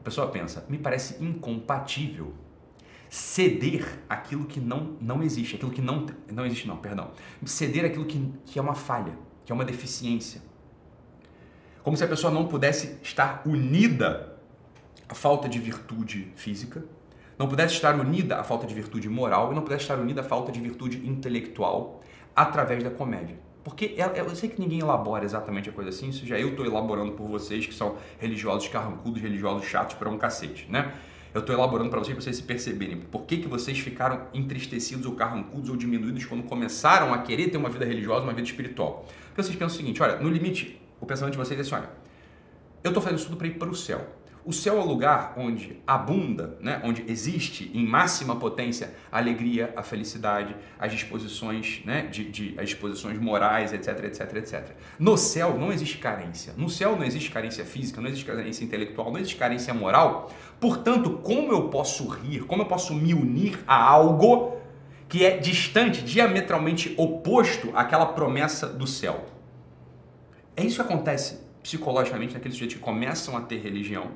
A 0.00 0.04
pessoa 0.04 0.28
pensa, 0.28 0.64
me 0.70 0.78
parece 0.78 1.22
incompatível 1.22 2.32
ceder 3.12 3.98
aquilo 4.08 4.46
que 4.46 4.58
não, 4.58 4.96
não 4.98 5.22
existe, 5.22 5.56
aquilo 5.56 5.70
que 5.70 5.82
não, 5.82 6.06
não 6.32 6.46
existe 6.46 6.66
não, 6.66 6.78
perdão, 6.78 7.10
ceder 7.44 7.84
aquilo 7.84 8.06
que, 8.06 8.32
que 8.46 8.58
é 8.58 8.62
uma 8.62 8.74
falha, 8.74 9.12
que 9.44 9.52
é 9.52 9.54
uma 9.54 9.66
deficiência. 9.66 10.40
Como 11.82 11.94
se 11.94 12.02
a 12.02 12.08
pessoa 12.08 12.32
não 12.32 12.46
pudesse 12.46 12.96
estar 13.02 13.42
unida 13.44 14.38
a 15.06 15.14
falta 15.14 15.46
de 15.46 15.58
virtude 15.58 16.32
física, 16.36 16.82
não 17.38 17.46
pudesse 17.46 17.74
estar 17.74 17.94
unida 18.00 18.40
à 18.40 18.42
falta 18.42 18.66
de 18.66 18.72
virtude 18.72 19.10
moral 19.10 19.52
e 19.52 19.54
não 19.54 19.60
pudesse 19.60 19.82
estar 19.82 19.98
unida 19.98 20.22
à 20.22 20.24
falta 20.24 20.50
de 20.50 20.58
virtude 20.58 21.06
intelectual 21.06 22.00
através 22.34 22.82
da 22.82 22.90
comédia. 22.90 23.38
Porque 23.62 23.94
eu 24.14 24.34
sei 24.34 24.48
que 24.48 24.58
ninguém 24.58 24.80
elabora 24.80 25.22
exatamente 25.22 25.68
a 25.68 25.72
coisa 25.72 25.90
assim, 25.90 26.08
isso 26.08 26.26
já 26.26 26.40
eu 26.40 26.48
estou 26.48 26.64
elaborando 26.64 27.12
por 27.12 27.28
vocês 27.28 27.66
que 27.66 27.74
são 27.74 27.98
religiosos 28.18 28.68
carrancudos, 28.68 29.20
religiosos 29.20 29.66
chatos 29.66 29.96
para 29.96 30.08
um 30.08 30.16
cacete, 30.16 30.66
né? 30.70 30.94
Eu 31.34 31.40
estou 31.40 31.54
elaborando 31.54 31.88
para 31.88 31.98
vocês, 31.98 32.14
para 32.14 32.22
vocês 32.22 32.36
se 32.36 32.42
perceberem 32.42 32.98
por 32.98 33.22
que, 33.22 33.38
que 33.38 33.48
vocês 33.48 33.78
ficaram 33.78 34.26
entristecidos 34.34 35.06
ou 35.06 35.14
carrancudos 35.14 35.70
ou 35.70 35.76
diminuídos 35.76 36.24
quando 36.26 36.42
começaram 36.42 37.14
a 37.14 37.18
querer 37.18 37.48
ter 37.48 37.56
uma 37.56 37.70
vida 37.70 37.86
religiosa, 37.86 38.22
uma 38.22 38.34
vida 38.34 38.46
espiritual. 38.46 39.06
Porque 39.28 39.42
vocês 39.42 39.56
pensam 39.56 39.74
o 39.74 39.78
seguinte, 39.78 40.02
olha, 40.02 40.16
no 40.16 40.28
limite, 40.28 40.78
o 41.00 41.06
pensamento 41.06 41.32
de 41.32 41.38
vocês 41.38 41.58
é 41.58 41.62
assim, 41.62 41.74
olha, 41.74 41.90
eu 42.84 42.90
estou 42.90 43.02
fazendo 43.02 43.18
isso 43.18 43.28
tudo 43.28 43.38
para 43.38 43.46
ir 43.46 43.58
para 43.58 43.68
o 43.68 43.74
céu. 43.74 44.06
O 44.44 44.52
céu 44.52 44.78
é 44.78 44.80
o 44.80 44.84
lugar 44.84 45.34
onde 45.36 45.80
abunda, 45.86 46.58
né? 46.60 46.80
onde 46.84 47.04
existe 47.06 47.70
em 47.72 47.86
máxima 47.86 48.34
potência 48.34 48.92
a 49.10 49.18
alegria, 49.18 49.72
a 49.76 49.84
felicidade, 49.84 50.56
as 50.80 50.90
disposições, 50.90 51.80
né? 51.84 52.08
de, 52.10 52.28
de, 52.28 52.58
as 52.58 52.70
disposições 52.70 53.20
morais, 53.20 53.72
etc, 53.72 54.02
etc, 54.02 54.36
etc. 54.36 54.70
No 54.98 55.16
céu 55.16 55.56
não 55.56 55.72
existe 55.72 55.98
carência. 55.98 56.54
No 56.56 56.68
céu 56.68 56.96
não 56.96 57.04
existe 57.04 57.30
carência 57.30 57.64
física, 57.64 58.00
não 58.00 58.08
existe 58.08 58.24
carência 58.24 58.64
intelectual, 58.64 59.12
não 59.12 59.20
existe 59.20 59.36
carência 59.36 59.72
moral. 59.72 60.32
Portanto, 60.58 61.20
como 61.22 61.52
eu 61.52 61.68
posso 61.68 62.08
rir, 62.08 62.40
como 62.40 62.62
eu 62.62 62.66
posso 62.66 62.94
me 62.94 63.14
unir 63.14 63.60
a 63.64 63.76
algo 63.76 64.56
que 65.08 65.24
é 65.24 65.36
distante, 65.36 66.02
diametralmente 66.02 66.94
oposto 66.98 67.70
àquela 67.76 68.06
promessa 68.06 68.66
do 68.66 68.88
céu? 68.88 69.24
É 70.56 70.64
isso 70.64 70.76
que 70.76 70.92
acontece 70.92 71.40
psicologicamente 71.62 72.34
naqueles 72.34 72.56
sujeitos 72.56 72.76
que 72.76 72.82
começam 72.82 73.36
a 73.36 73.40
ter 73.40 73.58
religião 73.58 74.10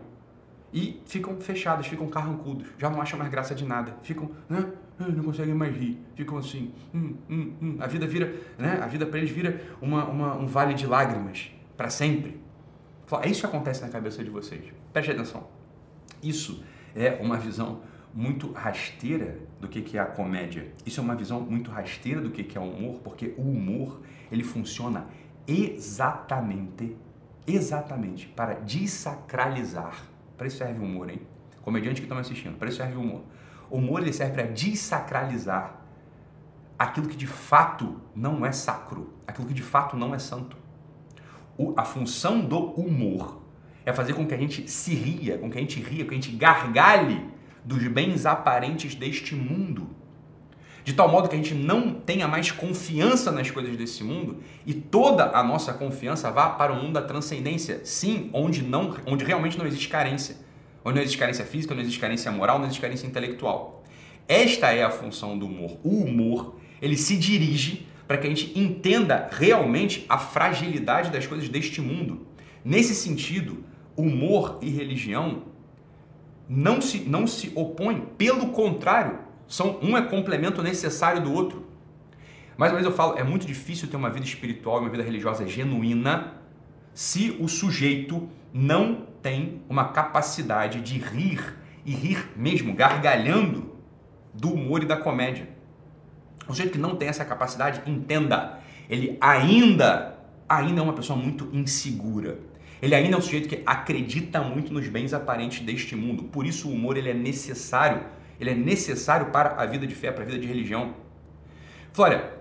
e 0.77 1.01
ficam 1.07 1.41
fechados, 1.41 1.87
ficam 1.87 2.07
carrancudos, 2.07 2.67
já 2.77 2.91
não 2.91 3.01
acham 3.01 3.19
mais 3.19 3.31
graça 3.31 3.55
de 3.55 3.65
nada, 3.65 3.97
ficam, 4.03 4.31
né? 4.47 4.73
não 4.99 5.25
conseguem 5.25 5.55
mais 5.55 5.75
rir, 5.75 5.99
ficam 6.15 6.37
assim, 6.37 6.71
hum, 6.95 7.15
hum, 7.31 7.53
hum. 7.63 7.77
a 7.81 7.87
vida 7.87 8.07
vira, 8.07 8.35
né? 8.59 8.79
A 8.83 8.87
vida 8.87 9.07
para 9.07 9.19
eles 9.19 9.31
vira 9.31 9.59
uma, 9.81 10.05
uma, 10.05 10.37
um 10.37 10.47
vale 10.47 10.75
de 10.75 10.87
lágrimas 10.87 11.51
para 11.79 11.89
sempre. 11.89 12.39
É 13.23 13.29
isso 13.29 13.41
que 13.41 13.47
acontece 13.47 13.81
na 13.81 13.89
cabeça 13.89 14.23
de 14.23 14.29
vocês. 14.29 14.65
Preste 14.93 15.13
atenção. 15.13 15.49
Isso 16.23 16.63
é 16.95 17.19
uma 17.23 17.39
visão 17.39 17.81
muito 18.13 18.53
rasteira 18.53 19.39
do 19.59 19.69
que 19.69 19.97
é 19.97 20.01
a 20.01 20.05
comédia. 20.05 20.71
Isso 20.85 21.01
é 21.01 21.03
uma 21.03 21.15
visão 21.15 21.41
muito 21.41 21.71
rasteira 21.71 22.21
do 22.21 22.31
que 22.31 22.59
é 22.59 22.61
o 22.61 22.65
humor, 22.65 23.01
porque 23.03 23.33
o 23.39 23.43
humor 23.43 24.03
ele 24.31 24.45
funciona 24.45 25.07
exatamente, 25.47 26.95
exatamente 27.47 28.27
para 28.27 28.57
desacralizar 28.57 30.16
para 30.37 30.47
isso 30.47 30.59
serve 30.59 30.81
o 30.81 30.85
humor, 30.85 31.11
hein? 31.11 31.21
Comediante 31.63 32.01
que 32.01 32.05
está 32.05 32.15
me 32.15 32.21
assistindo, 32.21 32.57
para 32.57 32.69
isso 32.69 32.79
serve 32.79 32.97
o 32.97 33.01
humor. 33.01 33.23
O 33.71 33.79
humor 33.79 34.01
ele 34.01 34.13
serve 34.13 34.35
para 34.35 34.45
desacralizar 34.45 35.81
aquilo 36.79 37.09
que 37.09 37.17
de 37.17 37.27
fato 37.27 38.01
não 38.15 38.45
é 38.45 38.53
sacro, 38.53 39.15
aquilo 39.27 39.49
que 39.49 39.55
de 39.55 39.63
fato 39.63 39.97
não 39.97 40.15
é 40.15 40.19
santo. 40.19 40.57
O, 41.59 41.75
a 41.77 41.85
função 41.85 42.41
do 42.41 42.59
humor 42.59 43.43
é 43.85 43.93
fazer 43.93 44.15
com 44.15 44.27
que 44.27 44.35
a 44.35 44.39
gente 44.39 44.71
se 44.71 44.95
ria, 44.95 45.39
com 45.39 45.51
que 45.51 45.59
a 45.59 45.61
gente 45.61 45.81
ria, 45.81 46.05
com 46.05 46.11
que 46.11 46.15
a 46.15 46.21
gente 46.21 46.37
gargalhe 46.37 47.31
dos 47.65 47.87
bens 47.89 48.27
aparentes 48.27 48.95
deste 48.95 49.35
mundo. 49.35 49.89
De 50.87 50.93
tal 50.93 51.09
modo 51.09 51.29
que 51.29 51.35
a 51.35 51.37
gente 51.37 51.53
não 51.53 51.93
tenha 51.93 52.29
mais 52.29 52.53
confiança 52.53 53.33
nas 53.33 53.51
coisas 53.51 53.77
desse 53.77 54.05
mundo 54.05 54.37
e 54.65 54.73
toda 54.73 55.37
a 55.37 55.43
nossa 55.43 55.73
confiança 55.75 56.31
vá 56.31 56.51
para 56.51 56.73
o 56.73 56.77
mundo 56.77 56.93
da 56.93 57.03
transcendência, 57.03 57.81
sim, 57.83 58.31
onde, 58.33 58.63
não, 58.63 58.97
onde 59.05 59.25
realmente 59.25 59.59
não 59.59 59.67
existe 59.67 59.89
carência. 59.89 60.37
Onde 60.85 60.95
não 60.95 61.03
existe 61.03 61.19
carência 61.19 61.45
física, 61.45 61.75
não 61.75 61.83
existe 61.83 61.99
carência 61.99 62.31
moral, 62.31 62.61
não 62.61 62.67
existe 62.67 62.81
carência 62.81 63.05
intelectual. 63.05 63.83
Esta 64.29 64.71
é 64.71 64.85
a 64.85 64.91
função 64.91 65.37
do 65.37 65.47
humor. 65.47 65.77
O 65.83 66.05
humor, 66.05 66.55
ele 66.81 66.97
se 66.97 67.17
dirige 67.17 67.85
para 68.07 68.17
que 68.17 68.29
a 68.29 68.31
gente 68.31 68.57
entenda 68.57 69.29
realmente 69.33 70.07
a 70.09 70.19
fragilidade 70.19 71.11
das 71.11 71.27
coisas 71.27 71.49
deste 71.49 71.81
mundo. 71.81 72.29
Nesse 72.65 72.95
sentido, 72.95 73.65
humor 73.97 74.61
e 74.63 74.71
religião 74.71 75.43
não 76.49 76.81
se, 76.81 77.01
não 77.01 77.27
se 77.27 77.51
opõem, 77.57 78.03
pelo 78.17 78.51
contrário, 78.51 79.26
são, 79.49 79.79
um 79.83 79.97
é 79.97 80.03
complemento 80.03 80.63
necessário 80.63 81.23
do 81.23 81.33
outro. 81.33 81.67
Mais 82.57 82.73
uma 82.73 82.79
vez 82.79 82.87
eu 82.87 82.97
falo, 82.97 83.19
é 83.19 83.23
muito 83.23 83.47
difícil 83.47 83.89
ter 83.89 83.97
uma 83.97 84.11
vida 84.11 84.25
espiritual, 84.25 84.81
uma 84.81 84.89
vida 84.89 85.03
religiosa 85.03 85.47
genuína, 85.47 86.35
se 86.95 87.37
o 87.39 87.49
sujeito 87.49 88.29
não 88.53 89.07
tem 89.23 89.63
uma 89.69 89.89
capacidade 89.89 90.81
de 90.81 90.99
rir 90.99 91.57
e 91.85 91.93
rir 91.93 92.31
mesmo, 92.35 92.75
gargalhando 92.75 93.77
do 94.33 94.53
humor 94.53 94.83
e 94.83 94.87
da 94.87 94.97
comédia. 94.97 95.49
O 96.49 96.53
sujeito 96.53 96.73
que 96.73 96.79
não 96.79 96.97
tem 96.97 97.09
essa 97.09 97.25
capacidade, 97.25 97.83
entenda, 97.91 98.59
ele 98.89 99.19
ainda, 99.21 100.19
ainda 100.49 100.81
é 100.81 100.83
uma 100.83 100.93
pessoa 100.93 101.19
muito 101.19 101.49
insegura. 101.53 102.39
Ele 102.81 102.95
ainda 102.95 103.17
é 103.17 103.19
um 103.19 103.23
sujeito 103.23 103.49
que 103.49 103.63
acredita 103.67 104.41
muito 104.43 104.73
nos 104.73 104.87
bens 104.89 105.13
aparentes 105.13 105.61
deste 105.61 105.97
mundo. 105.97 106.25
Por 106.25 106.47
isso 106.47 106.69
o 106.69 106.73
humor 106.73 106.97
ele 106.97 107.11
é 107.11 107.15
necessário 107.15 108.03
ele 108.41 108.51
é 108.51 108.55
necessário 108.55 109.27
para 109.27 109.61
a 109.61 109.67
vida 109.67 109.87
de 109.87 109.95
fé, 109.95 110.11
para 110.11 110.23
a 110.23 110.27
vida 110.27 110.39
de 110.39 110.47
religião. 110.47 110.95
Flória, 111.93 112.33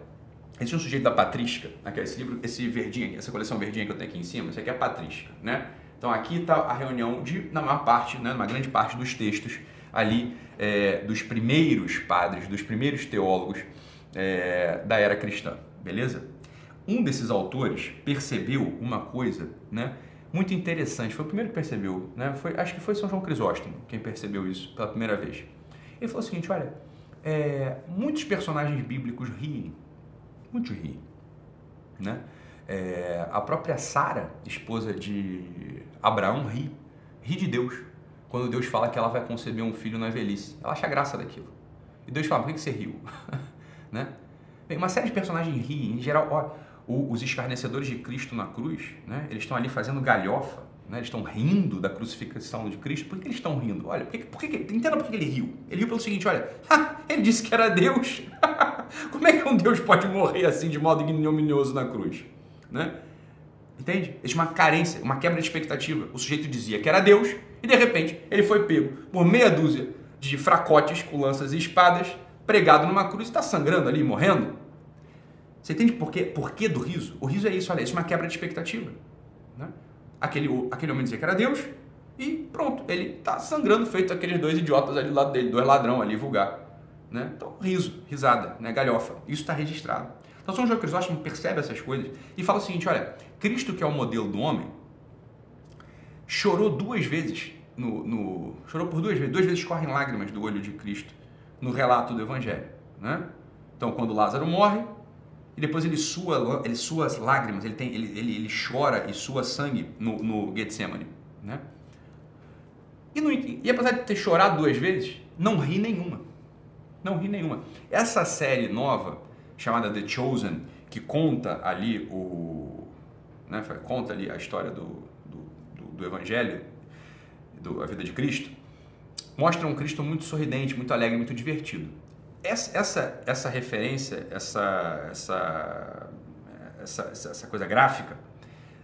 esse 0.59 0.73
é 0.73 0.77
um 0.77 0.79
sujeito 0.79 1.03
da 1.03 1.11
patrística, 1.11 1.69
aqui, 1.83 1.99
esse 1.99 2.17
livro, 2.17 2.39
esse 2.41 2.67
verdinho, 2.67 3.17
essa 3.17 3.31
coleção 3.31 3.57
verdinha 3.57 3.85
que 3.85 3.91
eu 3.91 3.97
tenho 3.97 4.09
aqui 4.09 4.19
em 4.19 4.23
cima, 4.23 4.49
isso 4.49 4.59
aqui 4.59 4.69
é 4.69 4.73
a 4.73 4.77
patrística, 4.77 5.31
né? 5.41 5.67
Então 5.97 6.09
aqui 6.11 6.41
está 6.41 6.55
a 6.55 6.73
reunião 6.73 7.23
de, 7.23 7.49
na 7.51 7.61
maior 7.61 7.83
parte, 7.83 8.17
né, 8.17 8.33
uma 8.33 8.45
grande 8.45 8.69
parte 8.69 8.95
dos 8.95 9.13
textos 9.13 9.59
ali 9.91 10.35
é, 10.57 10.99
dos 10.99 11.21
primeiros 11.21 11.99
padres, 11.99 12.47
dos 12.47 12.61
primeiros 12.61 13.05
teólogos 13.05 13.59
é, 14.13 14.81
da 14.85 14.97
era 14.97 15.15
cristã, 15.15 15.57
beleza? 15.83 16.27
Um 16.87 17.03
desses 17.03 17.29
autores 17.29 17.91
percebeu 18.03 18.77
uma 18.79 18.99
coisa, 18.99 19.49
né, 19.71 19.95
muito 20.31 20.53
interessante. 20.53 21.15
Foi 21.15 21.23
o 21.23 21.27
primeiro 21.27 21.49
que 21.49 21.55
percebeu, 21.55 22.11
né? 22.15 22.33
Foi, 22.35 22.53
acho 22.57 22.75
que 22.75 22.81
foi 22.81 22.93
São 22.93 23.09
João 23.09 23.21
Crisóstomo 23.21 23.73
quem 23.87 23.99
percebeu 23.99 24.47
isso 24.47 24.75
pela 24.75 24.89
primeira 24.89 25.15
vez. 25.15 25.45
Ele 25.99 26.07
falou 26.07 26.23
o 26.23 26.25
seguinte: 26.25 26.51
olha, 26.51 26.73
é, 27.23 27.77
muitos 27.87 28.23
personagens 28.23 28.81
bíblicos 28.85 29.29
riem, 29.29 29.73
muitos 30.51 30.71
riem, 30.71 30.99
né? 31.99 32.21
É, 32.67 33.27
a 33.31 33.41
própria 33.41 33.77
Sara, 33.77 34.31
esposa 34.45 34.93
de 34.93 35.83
Abraão, 36.01 36.47
ri, 36.47 36.71
ri 37.21 37.35
de 37.35 37.47
Deus 37.47 37.75
quando 38.29 38.49
Deus 38.49 38.65
fala 38.65 38.89
que 38.89 38.97
ela 38.97 39.07
vai 39.07 39.23
conceber 39.23 39.63
um 39.63 39.73
filho 39.73 39.97
na 39.97 40.09
velhice. 40.09 40.57
Ela 40.63 40.73
acha 40.73 40.87
graça 40.87 41.17
daquilo. 41.17 41.47
E 42.07 42.11
Deus 42.11 42.27
fala: 42.27 42.43
por 42.43 42.53
que 42.53 42.59
você 42.59 42.71
riu? 42.71 42.95
né? 43.91 44.09
Bem, 44.67 44.77
uma 44.77 44.89
série 44.89 45.07
de 45.07 45.13
personagens 45.13 45.55
riem, 45.65 45.93
em 45.93 46.01
geral, 46.01 46.27
ó, 46.31 46.65
os 46.87 47.21
escarnecedores 47.21 47.87
de 47.87 47.99
Cristo 47.99 48.35
na 48.35 48.47
cruz, 48.47 48.93
né? 49.07 49.27
Eles 49.29 49.43
estão 49.43 49.55
ali 49.55 49.69
fazendo 49.69 50.01
galhofa 50.01 50.63
né? 50.89 50.97
Eles 50.97 51.07
estão 51.07 51.23
rindo 51.23 51.79
da 51.79 51.89
crucificação 51.89 52.69
de 52.69 52.77
Cristo. 52.77 53.07
Por 53.07 53.17
que 53.19 53.27
eles 53.27 53.37
estão 53.37 53.57
rindo? 53.57 53.87
Olha, 53.87 54.05
por 54.05 54.11
que, 54.11 54.25
por 54.25 54.39
que, 54.39 54.45
entenda 54.47 54.95
por 54.97 55.07
que 55.07 55.15
ele 55.15 55.25
riu. 55.25 55.53
Ele 55.69 55.79
riu 55.81 55.87
pelo 55.87 55.99
seguinte: 55.99 56.27
olha, 56.27 56.49
ele 57.09 57.21
disse 57.21 57.43
que 57.43 57.53
era 57.53 57.69
Deus. 57.69 58.21
Como 59.11 59.27
é 59.27 59.33
que 59.33 59.47
um 59.47 59.57
Deus 59.57 59.79
pode 59.79 60.07
morrer 60.07 60.45
assim 60.45 60.69
de 60.69 60.77
modo 60.77 61.03
ignominioso 61.03 61.73
na 61.73 61.85
cruz? 61.85 62.23
Né? 62.71 62.95
Entende? 63.79 64.15
Existe 64.19 64.35
uma 64.35 64.47
carência, 64.47 65.01
uma 65.01 65.17
quebra 65.17 65.41
de 65.41 65.47
expectativa. 65.47 66.07
O 66.13 66.19
sujeito 66.19 66.47
dizia 66.47 66.79
que 66.79 66.87
era 66.87 66.99
Deus 66.99 67.35
e 67.61 67.67
de 67.67 67.75
repente 67.75 68.19
ele 68.29 68.43
foi 68.43 68.63
pego 68.65 68.93
por 69.11 69.25
meia 69.25 69.49
dúzia 69.49 69.89
de 70.19 70.37
fracotes 70.37 71.03
com 71.03 71.19
lanças 71.19 71.51
e 71.51 71.57
espadas, 71.57 72.15
pregado 72.45 72.87
numa 72.87 73.09
cruz 73.09 73.27
e 73.27 73.31
está 73.31 73.41
sangrando 73.41 73.89
ali, 73.89 74.03
morrendo. 74.03 74.55
Você 75.61 75.73
entende 75.73 75.93
por 75.93 76.11
quê? 76.11 76.23
por 76.23 76.51
quê 76.51 76.69
do 76.69 76.79
riso? 76.79 77.17
O 77.19 77.25
riso 77.25 77.47
é 77.47 77.51
isso, 77.51 77.71
olha, 77.71 77.81
isso 77.81 77.93
é 77.93 77.97
uma 77.97 78.03
quebra 78.03 78.27
de 78.27 78.33
expectativa. 78.33 78.91
Né? 79.57 79.67
Aquele, 80.25 80.67
aquele 80.71 80.91
homem 80.91 81.03
dizia 81.03 81.17
que 81.17 81.23
era 81.23 81.33
Deus, 81.33 81.63
e 82.17 82.47
pronto, 82.51 82.83
ele 82.87 83.17
está 83.17 83.39
sangrando 83.39 83.85
feito 83.85 84.13
aqueles 84.13 84.39
dois 84.39 84.57
idiotas 84.57 84.95
ali 84.95 85.09
do 85.09 85.15
lado 85.15 85.31
dele, 85.31 85.49
dois 85.49 85.65
ladrão 85.65 86.01
ali, 86.01 86.15
vulgar. 86.15 86.59
Né? 87.11 87.31
Então, 87.35 87.55
riso, 87.61 88.03
risada, 88.07 88.55
né? 88.59 88.71
galhofa. 88.71 89.15
Isso 89.27 89.41
está 89.41 89.53
registrado. 89.53 90.09
Então, 90.41 90.53
São 90.55 90.67
João 90.67 90.79
Crisóstomo 90.79 91.19
percebe 91.19 91.59
essas 91.59 91.81
coisas 91.81 92.11
e 92.37 92.43
fala 92.43 92.59
o 92.59 92.61
seguinte, 92.61 92.87
olha, 92.87 93.15
Cristo 93.39 93.73
que 93.73 93.83
é 93.83 93.85
o 93.85 93.91
modelo 93.91 94.27
do 94.29 94.39
homem, 94.39 94.67
chorou 96.27 96.69
duas 96.69 97.05
vezes 97.05 97.55
no, 97.77 98.05
no, 98.05 98.55
chorou 98.67 98.87
por 98.87 99.01
duas 99.01 99.17
vezes, 99.17 99.31
duas 99.31 99.45
vezes 99.45 99.63
correm 99.63 99.87
lágrimas 99.87 100.31
do 100.31 100.41
olho 100.41 100.61
de 100.61 100.71
Cristo 100.71 101.13
no 101.59 101.71
relato 101.71 102.13
do 102.13 102.21
Evangelho, 102.21 102.65
né? 103.01 103.27
Então, 103.75 103.91
quando 103.91 104.13
Lázaro 104.13 104.45
morre, 104.45 104.83
e 105.57 105.61
depois 105.61 105.85
ele 105.85 105.97
sua, 105.97 106.61
ele 106.65 106.75
sua 106.75 107.05
as 107.05 107.17
lágrimas, 107.17 107.63
ele, 107.63 107.75
tem, 107.75 107.93
ele, 107.93 108.17
ele, 108.17 108.35
ele 108.35 108.49
chora 108.49 109.09
e 109.09 109.13
sua 109.13 109.43
sangue 109.43 109.87
no, 109.97 110.17
no 110.17 110.55
Getsemane, 110.55 111.07
né? 111.41 111.61
E, 113.13 113.21
no, 113.21 113.31
e 113.31 113.69
apesar 113.69 113.91
de 113.91 114.01
ter 114.01 114.15
chorado 114.15 114.57
duas 114.57 114.75
vezes, 114.75 115.15
não 115.39 115.57
ri 115.57 115.79
nenhuma. 115.79 116.19
Não 117.01 117.17
ri 117.17 117.29
nenhuma. 117.29 117.61
Essa 117.89 118.25
série 118.25 118.67
nova, 118.67 119.21
chamada 119.55 119.89
The 119.89 120.05
Chosen, 120.05 120.63
que 120.89 120.99
conta 120.99 121.61
ali 121.63 122.07
o. 122.11 122.85
Né, 123.49 123.63
conta 123.83 124.11
ali 124.11 124.29
a 124.29 124.35
história 124.35 124.71
do, 124.71 125.03
do, 125.25 125.45
do, 125.75 125.83
do 125.97 126.05
Evangelho, 126.05 126.61
do, 127.61 127.81
a 127.81 127.85
vida 127.85 128.03
de 128.03 128.11
Cristo, 128.11 128.49
mostra 129.37 129.65
um 129.67 129.75
Cristo 129.75 130.03
muito 130.03 130.25
sorridente, 130.25 130.75
muito 130.75 130.93
alegre, 130.93 131.15
muito 131.15 131.33
divertido. 131.33 131.87
Essa, 132.45 132.77
essa, 132.77 133.21
essa 133.25 133.49
referência, 133.49 134.27
essa, 134.29 135.07
essa, 135.11 136.09
essa, 136.81 137.03
essa 137.11 137.47
coisa 137.47 137.65
gráfica, 137.65 138.17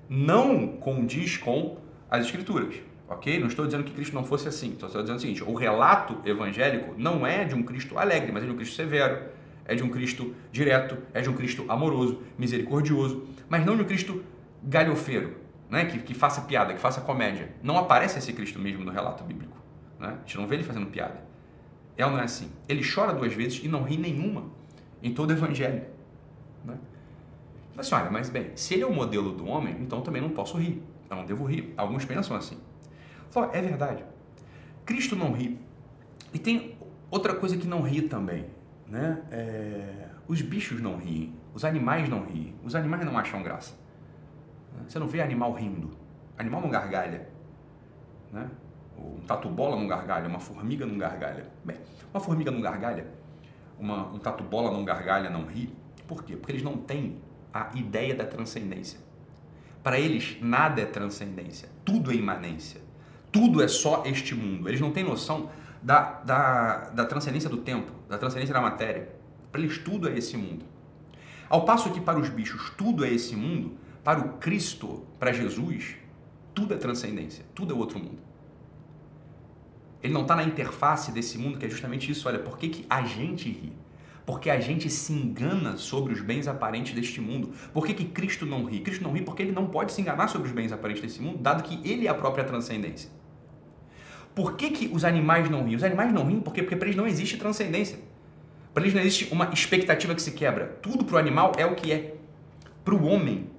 não 0.09 0.67
condiz 0.67 1.37
com 1.37 1.77
as 2.09 2.25
Escrituras 2.25 2.75
ok? 3.11 3.39
Não 3.39 3.47
estou 3.47 3.65
dizendo 3.65 3.83
que 3.83 3.91
Cristo 3.91 4.15
não 4.15 4.23
fosse 4.23 4.47
assim. 4.47 4.71
Estou 4.71 4.89
dizendo 4.89 5.17
o 5.17 5.19
seguinte: 5.19 5.43
o 5.43 5.53
relato 5.53 6.17
evangélico 6.25 6.95
não 6.97 7.27
é 7.27 7.43
de 7.43 7.53
um 7.53 7.61
Cristo 7.61 7.99
alegre, 7.99 8.31
mas 8.31 8.43
é 8.43 8.45
de 8.45 8.51
um 8.51 8.55
Cristo 8.55 8.75
severo, 8.75 9.21
é 9.65 9.75
de 9.75 9.83
um 9.83 9.89
Cristo 9.89 10.33
direto, 10.51 10.97
é 11.13 11.21
de 11.21 11.29
um 11.29 11.33
Cristo 11.33 11.65
amoroso, 11.67 12.21
misericordioso, 12.37 13.27
mas 13.49 13.65
não 13.65 13.75
de 13.75 13.83
um 13.83 13.85
Cristo 13.85 14.23
galhofeiro, 14.63 15.35
né? 15.69 15.85
que, 15.85 15.99
que 15.99 16.13
faça 16.13 16.41
piada, 16.41 16.73
que 16.73 16.79
faça 16.79 17.01
comédia. 17.01 17.49
Não 17.61 17.77
aparece 17.77 18.17
esse 18.17 18.31
Cristo 18.33 18.57
mesmo 18.59 18.83
no 18.83 18.91
relato 18.91 19.23
bíblico. 19.23 19.57
Né? 19.99 20.15
A 20.17 20.25
gente 20.25 20.37
não 20.37 20.47
vê 20.47 20.55
ele 20.55 20.63
fazendo 20.63 20.87
piada. 20.87 21.21
É 21.97 22.05
ou 22.05 22.11
não 22.11 22.19
é 22.19 22.23
assim? 22.23 22.49
Ele 22.67 22.81
chora 22.83 23.13
duas 23.13 23.33
vezes 23.33 23.63
e 23.63 23.67
não 23.67 23.83
ri 23.83 23.97
nenhuma 23.97 24.45
em 25.01 25.13
todo 25.13 25.29
o 25.29 25.33
evangelho. 25.33 25.83
Né? 26.65 26.77
Assim, 27.77 27.95
olha, 27.95 28.09
mas 28.09 28.29
bem, 28.29 28.51
se 28.55 28.73
ele 28.73 28.83
é 28.83 28.87
o 28.87 28.93
modelo 28.93 29.33
do 29.33 29.45
homem, 29.45 29.75
então 29.79 30.01
também 30.01 30.21
não 30.21 30.29
posso 30.29 30.57
rir. 30.57 30.81
Eu 31.09 31.17
não 31.17 31.25
devo 31.25 31.45
rir. 31.45 31.73
Alguns 31.75 32.05
pensam 32.05 32.35
assim. 32.35 32.57
Só 33.29 33.45
é 33.53 33.61
verdade. 33.61 34.03
Cristo 34.85 35.15
não 35.15 35.31
ri. 35.31 35.59
E 36.33 36.39
tem 36.39 36.77
outra 37.09 37.35
coisa 37.35 37.57
que 37.57 37.67
não 37.67 37.81
ri 37.81 38.03
também, 38.03 38.45
né? 38.87 39.21
É... 39.31 40.09
Os 40.27 40.41
bichos 40.41 40.81
não 40.81 40.97
riem, 40.97 41.33
os 41.53 41.65
animais 41.65 42.07
não 42.07 42.23
riem, 42.23 42.55
os 42.63 42.73
animais 42.73 43.05
não 43.05 43.17
acham 43.17 43.43
graça. 43.43 43.73
Você 44.87 44.97
não 44.97 45.07
vê 45.07 45.21
animal 45.21 45.51
rindo, 45.53 45.91
animal 46.37 46.61
não 46.61 46.69
gargalha, 46.69 47.27
né? 48.31 48.49
Um 49.01 49.25
tatu-bola 49.25 49.75
não 49.75 49.87
gargalha, 49.87 50.27
uma 50.27 50.39
formiga 50.39 50.85
não 50.85 50.97
gargalha. 50.97 51.49
Bem, 51.63 51.77
uma 52.13 52.19
formiga 52.19 52.51
não 52.51 52.61
gargalha, 52.61 53.07
uma, 53.79 54.07
um 54.07 54.19
tatu-bola 54.19 54.71
não 54.71 54.83
gargalha, 54.83 55.29
não 55.29 55.45
ri. 55.45 55.73
Por 56.07 56.23
quê? 56.23 56.35
Porque 56.35 56.51
eles 56.51 56.63
não 56.63 56.77
têm 56.77 57.17
a 57.53 57.69
ideia 57.75 58.15
da 58.15 58.25
transcendência. 58.25 58.99
Para 59.83 59.99
eles, 59.99 60.37
nada 60.41 60.81
é 60.81 60.85
transcendência, 60.85 61.69
tudo 61.83 62.11
é 62.11 62.15
imanência 62.15 62.81
tudo 63.31 63.63
é 63.63 63.67
só 63.67 64.03
este 64.05 64.35
mundo. 64.35 64.67
Eles 64.67 64.81
não 64.81 64.91
têm 64.91 65.03
noção 65.03 65.49
da, 65.81 66.21
da, 66.21 66.89
da 66.89 67.05
transcendência 67.05 67.49
do 67.49 67.57
tempo, 67.57 67.91
da 68.07 68.17
transcendência 68.17 68.53
da 68.53 68.61
matéria. 68.61 69.09
Para 69.51 69.61
eles, 69.61 69.77
tudo 69.77 70.09
é 70.09 70.17
esse 70.17 70.37
mundo. 70.37 70.65
Ao 71.49 71.65
passo 71.65 71.91
que 71.91 71.99
para 71.99 72.19
os 72.19 72.29
bichos 72.29 72.71
tudo 72.77 73.03
é 73.03 73.09
esse 73.11 73.35
mundo, 73.35 73.77
para 74.03 74.19
o 74.19 74.33
Cristo, 74.37 75.05
para 75.19 75.31
Jesus, 75.31 75.95
tudo 76.53 76.73
é 76.73 76.77
transcendência, 76.77 77.45
tudo 77.55 77.73
é 77.73 77.77
outro 77.77 77.99
mundo. 77.99 78.19
Ele 80.03 80.13
não 80.13 80.23
está 80.23 80.35
na 80.35 80.43
interface 80.43 81.11
desse 81.11 81.37
mundo, 81.37 81.57
que 81.57 81.65
é 81.65 81.69
justamente 81.69 82.11
isso. 82.11 82.27
Olha, 82.27 82.39
por 82.39 82.57
que, 82.57 82.69
que 82.69 82.85
a 82.89 83.03
gente 83.03 83.49
ri? 83.49 83.73
Porque 84.25 84.49
a 84.49 84.59
gente 84.59 84.89
se 84.89 85.13
engana 85.13 85.77
sobre 85.77 86.13
os 86.13 86.21
bens 86.21 86.47
aparentes 86.47 86.93
deste 86.93 87.19
mundo. 87.19 87.51
Por 87.73 87.85
que, 87.85 87.93
que 87.93 88.05
Cristo 88.05 88.45
não 88.45 88.65
ri? 88.65 88.79
Cristo 88.79 89.03
não 89.03 89.11
ri 89.11 89.21
porque 89.21 89.43
ele 89.43 89.51
não 89.51 89.67
pode 89.67 89.91
se 89.91 90.01
enganar 90.01 90.27
sobre 90.27 90.47
os 90.47 90.53
bens 90.53 90.71
aparentes 90.71 91.01
desse 91.01 91.21
mundo, 91.21 91.37
dado 91.39 91.63
que 91.63 91.79
ele 91.87 92.07
é 92.07 92.09
a 92.09 92.13
própria 92.13 92.43
transcendência. 92.43 93.09
Por 94.33 94.55
que, 94.55 94.69
que 94.71 94.87
os 94.93 95.03
animais 95.03 95.49
não 95.49 95.63
riem? 95.63 95.75
Os 95.75 95.83
animais 95.83 96.13
não 96.13 96.25
riem 96.25 96.39
porque, 96.39 96.61
porque 96.61 96.75
para 96.75 96.87
eles 96.87 96.95
não 96.95 97.07
existe 97.07 97.37
transcendência. 97.37 97.99
Para 98.73 98.83
eles 98.83 98.93
não 98.93 99.01
existe 99.01 99.31
uma 99.33 99.51
expectativa 99.51 100.15
que 100.15 100.21
se 100.21 100.31
quebra. 100.31 100.77
Tudo 100.81 101.03
para 101.03 101.15
o 101.15 101.19
animal 101.19 101.51
é 101.57 101.65
o 101.65 101.75
que 101.75 101.91
é. 101.91 102.15
Para 102.85 102.95
o 102.95 103.05
homem, 103.05 103.49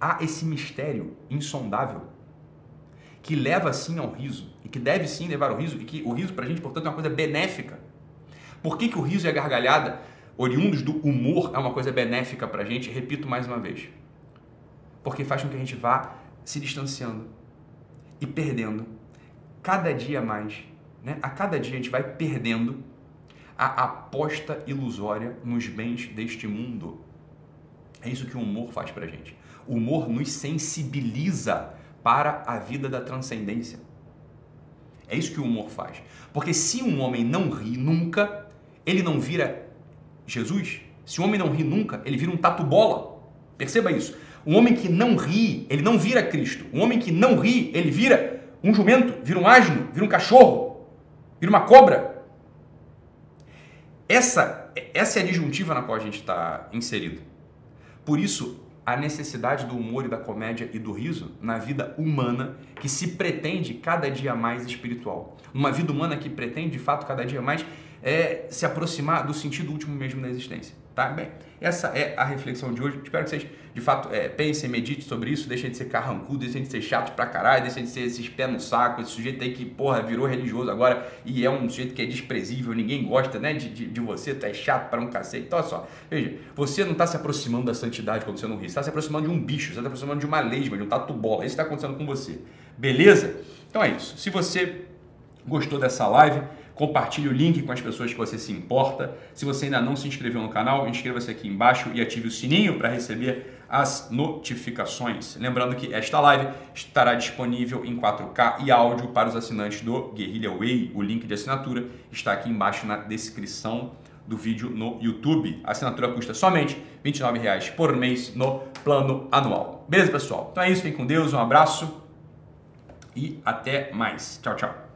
há 0.00 0.18
esse 0.22 0.44
mistério 0.44 1.16
insondável 1.30 2.02
que 3.22 3.34
leva 3.34 3.72
sim 3.72 3.98
ao 3.98 4.10
riso 4.12 4.52
e 4.64 4.68
que 4.68 4.78
deve 4.78 5.06
sim 5.06 5.28
levar 5.28 5.50
ao 5.50 5.56
riso 5.56 5.76
e 5.76 5.84
que 5.84 6.02
o 6.04 6.12
riso 6.12 6.32
para 6.32 6.44
a 6.44 6.48
gente, 6.48 6.60
portanto, 6.60 6.86
é 6.86 6.88
uma 6.88 6.94
coisa 6.94 7.10
benéfica. 7.10 7.78
Por 8.62 8.76
que, 8.76 8.88
que 8.88 8.98
o 8.98 9.02
riso 9.02 9.26
e 9.26 9.28
a 9.30 9.32
gargalhada, 9.32 10.00
oriundos 10.36 10.82
do 10.82 10.96
humor, 11.06 11.52
é 11.54 11.58
uma 11.58 11.72
coisa 11.72 11.92
benéfica 11.92 12.46
para 12.46 12.62
a 12.62 12.64
gente? 12.64 12.90
Repito 12.90 13.28
mais 13.28 13.46
uma 13.46 13.58
vez. 13.58 13.88
Porque 15.02 15.24
faz 15.24 15.42
com 15.42 15.48
que 15.48 15.56
a 15.56 15.58
gente 15.58 15.76
vá 15.76 16.14
se 16.44 16.60
distanciando 16.60 17.26
e 18.20 18.26
perdendo 18.26 18.86
cada 19.62 19.92
dia 19.92 20.20
mais, 20.20 20.64
né? 21.02 21.18
a 21.22 21.30
cada 21.30 21.58
dia 21.58 21.74
a 21.74 21.76
gente 21.76 21.90
vai 21.90 22.02
perdendo 22.02 22.82
a 23.56 23.84
aposta 23.84 24.62
ilusória 24.66 25.36
nos 25.44 25.66
bens 25.66 26.06
deste 26.08 26.46
mundo. 26.46 27.04
É 28.02 28.08
isso 28.08 28.26
que 28.26 28.36
o 28.36 28.40
humor 28.40 28.72
faz 28.72 28.90
pra 28.90 29.06
gente. 29.06 29.36
O 29.66 29.74
humor 29.74 30.08
nos 30.08 30.32
sensibiliza 30.32 31.74
para 32.02 32.42
a 32.46 32.58
vida 32.58 32.88
da 32.88 33.00
transcendência. 33.00 33.78
É 35.08 35.16
isso 35.16 35.32
que 35.32 35.40
o 35.40 35.44
humor 35.44 35.70
faz. 35.70 36.02
Porque 36.32 36.54
se 36.54 36.82
um 36.82 37.00
homem 37.00 37.24
não 37.24 37.50
ri 37.50 37.76
nunca, 37.76 38.46
ele 38.86 39.02
não 39.02 39.20
vira 39.20 39.68
Jesus. 40.26 40.80
Se 41.04 41.20
o 41.20 41.24
homem 41.24 41.38
não 41.38 41.52
ri 41.52 41.64
nunca, 41.64 42.00
ele 42.04 42.16
vira 42.16 42.30
um 42.30 42.36
tatu-bola. 42.36 43.20
Perceba 43.58 43.90
isso. 43.90 44.16
Um 44.46 44.56
homem 44.56 44.74
que 44.74 44.88
não 44.88 45.16
ri, 45.16 45.66
ele 45.68 45.82
não 45.82 45.98
vira 45.98 46.22
Cristo. 46.22 46.64
Um 46.72 46.80
homem 46.80 46.98
que 46.98 47.10
não 47.10 47.38
ri, 47.38 47.70
ele 47.74 47.90
vira 47.90 48.40
um 48.62 48.74
jumento 48.74 49.24
vira 49.24 49.38
um 49.38 49.46
asno, 49.46 49.88
vira 49.92 50.04
um 50.04 50.08
cachorro, 50.08 50.86
vira 51.40 51.50
uma 51.50 51.62
cobra. 51.62 52.24
Essa, 54.08 54.70
essa 54.92 55.18
é 55.18 55.22
a 55.22 55.26
disjuntiva 55.26 55.72
na 55.72 55.82
qual 55.82 55.96
a 55.96 56.00
gente 56.00 56.18
está 56.18 56.68
inserido. 56.72 57.22
Por 58.04 58.18
isso, 58.18 58.60
a 58.92 58.96
necessidade 58.96 59.66
do 59.66 59.76
humor 59.76 60.06
e 60.06 60.08
da 60.08 60.16
comédia 60.16 60.68
e 60.72 60.78
do 60.78 60.92
riso 60.92 61.32
na 61.40 61.58
vida 61.58 61.94
humana 61.98 62.56
que 62.76 62.88
se 62.88 63.08
pretende 63.08 63.74
cada 63.74 64.10
dia 64.10 64.34
mais 64.34 64.64
espiritual. 64.64 65.36
Uma 65.52 65.70
vida 65.70 65.92
humana 65.92 66.16
que 66.16 66.28
pretende, 66.28 66.70
de 66.70 66.78
fato, 66.78 67.06
cada 67.06 67.24
dia 67.24 67.40
mais 67.40 67.64
é, 68.02 68.46
se 68.50 68.64
aproximar 68.64 69.26
do 69.26 69.34
sentido 69.34 69.70
último 69.70 69.94
mesmo 69.94 70.20
da 70.20 70.28
existência. 70.28 70.74
Tá? 71.00 71.08
Bem, 71.08 71.28
essa 71.62 71.86
é 71.96 72.12
a 72.14 72.26
reflexão 72.26 72.74
de 72.74 72.82
hoje. 72.82 73.00
Espero 73.02 73.24
que 73.24 73.30
vocês, 73.30 73.46
de 73.72 73.80
fato, 73.80 74.14
é, 74.14 74.28
pensem, 74.28 74.68
meditem 74.68 75.02
sobre 75.02 75.30
isso, 75.30 75.48
deixem 75.48 75.70
de 75.70 75.78
ser 75.78 75.86
carrancudo, 75.86 76.40
deixem 76.40 76.60
de 76.60 76.68
ser 76.68 76.82
chato 76.82 77.14
pra 77.14 77.24
caralho, 77.24 77.62
deixem 77.62 77.84
de 77.84 77.88
ser 77.88 78.00
esses 78.00 78.28
pés 78.28 78.52
no 78.52 78.60
saco, 78.60 79.00
esse 79.00 79.12
sujeito 79.12 79.42
aí 79.42 79.54
que, 79.54 79.64
porra, 79.64 80.02
virou 80.02 80.26
religioso 80.26 80.70
agora 80.70 81.10
e 81.24 81.42
é 81.42 81.48
um 81.48 81.66
sujeito 81.70 81.94
que 81.94 82.02
é 82.02 82.04
desprezível, 82.04 82.74
ninguém 82.74 83.02
gosta, 83.06 83.38
né, 83.38 83.54
de, 83.54 83.70
de, 83.70 83.86
de 83.86 83.98
você, 83.98 84.34
tu 84.34 84.44
é 84.44 84.52
chato 84.52 84.90
para 84.90 85.00
um 85.00 85.06
cacete. 85.06 85.46
Então, 85.46 85.58
olha 85.58 85.68
só, 85.68 85.88
veja, 86.10 86.34
você 86.54 86.84
não 86.84 86.92
está 86.92 87.06
se 87.06 87.16
aproximando 87.16 87.64
da 87.64 87.72
santidade 87.72 88.26
quando 88.26 88.36
você 88.38 88.46
não 88.46 88.56
ri, 88.56 88.64
você 88.64 88.66
está 88.66 88.82
se 88.82 88.90
aproximando 88.90 89.26
de 89.26 89.32
um 89.32 89.42
bicho, 89.42 89.68
você 89.68 89.70
está 89.70 89.80
se 89.80 89.86
aproximando 89.86 90.20
de 90.20 90.26
uma 90.26 90.40
lesma, 90.40 90.76
de 90.76 90.82
um 90.82 90.86
tatu-bola, 90.86 91.46
isso 91.46 91.54
está 91.54 91.62
acontecendo 91.62 91.96
com 91.96 92.04
você, 92.04 92.40
beleza? 92.76 93.36
Então 93.70 93.82
é 93.82 93.88
isso. 93.88 94.18
Se 94.18 94.28
você 94.28 94.82
gostou 95.46 95.78
dessa 95.78 96.06
live, 96.06 96.42
Compartilhe 96.74 97.28
o 97.28 97.32
link 97.32 97.62
com 97.62 97.72
as 97.72 97.80
pessoas 97.80 98.10
que 98.10 98.18
você 98.18 98.38
se 98.38 98.52
importa. 98.52 99.14
Se 99.34 99.44
você 99.44 99.66
ainda 99.66 99.80
não 99.80 99.96
se 99.96 100.08
inscreveu 100.08 100.40
no 100.40 100.48
canal, 100.48 100.88
inscreva-se 100.88 101.30
aqui 101.30 101.48
embaixo 101.48 101.90
e 101.94 102.00
ative 102.00 102.28
o 102.28 102.30
sininho 102.30 102.78
para 102.78 102.88
receber 102.88 103.58
as 103.68 104.08
notificações. 104.10 105.36
Lembrando 105.36 105.76
que 105.76 105.94
esta 105.94 106.20
live 106.20 106.48
estará 106.74 107.14
disponível 107.14 107.84
em 107.84 107.96
4K 107.96 108.64
e 108.64 108.70
áudio 108.70 109.08
para 109.08 109.28
os 109.28 109.36
assinantes 109.36 109.80
do 109.82 110.12
Guerrilla 110.12 110.56
Way. 110.56 110.90
O 110.94 111.02
link 111.02 111.26
de 111.26 111.34
assinatura 111.34 111.86
está 112.10 112.32
aqui 112.32 112.50
embaixo 112.50 112.86
na 112.86 112.96
descrição 112.96 113.92
do 114.26 114.36
vídeo 114.36 114.70
no 114.70 114.98
YouTube. 115.00 115.60
A 115.64 115.72
assinatura 115.72 116.08
custa 116.08 116.34
somente 116.34 116.74
R$ 117.04 117.12
29,00 117.12 117.74
por 117.74 117.94
mês 117.96 118.34
no 118.34 118.60
plano 118.84 119.28
anual. 119.30 119.84
Beleza, 119.88 120.10
pessoal? 120.10 120.48
Então 120.50 120.62
é 120.62 120.70
isso, 120.70 120.82
fiquem 120.82 120.96
com 120.96 121.06
Deus, 121.06 121.32
um 121.32 121.38
abraço 121.38 122.00
e 123.14 123.40
até 123.44 123.92
mais. 123.92 124.40
Tchau, 124.42 124.56
tchau. 124.56 124.89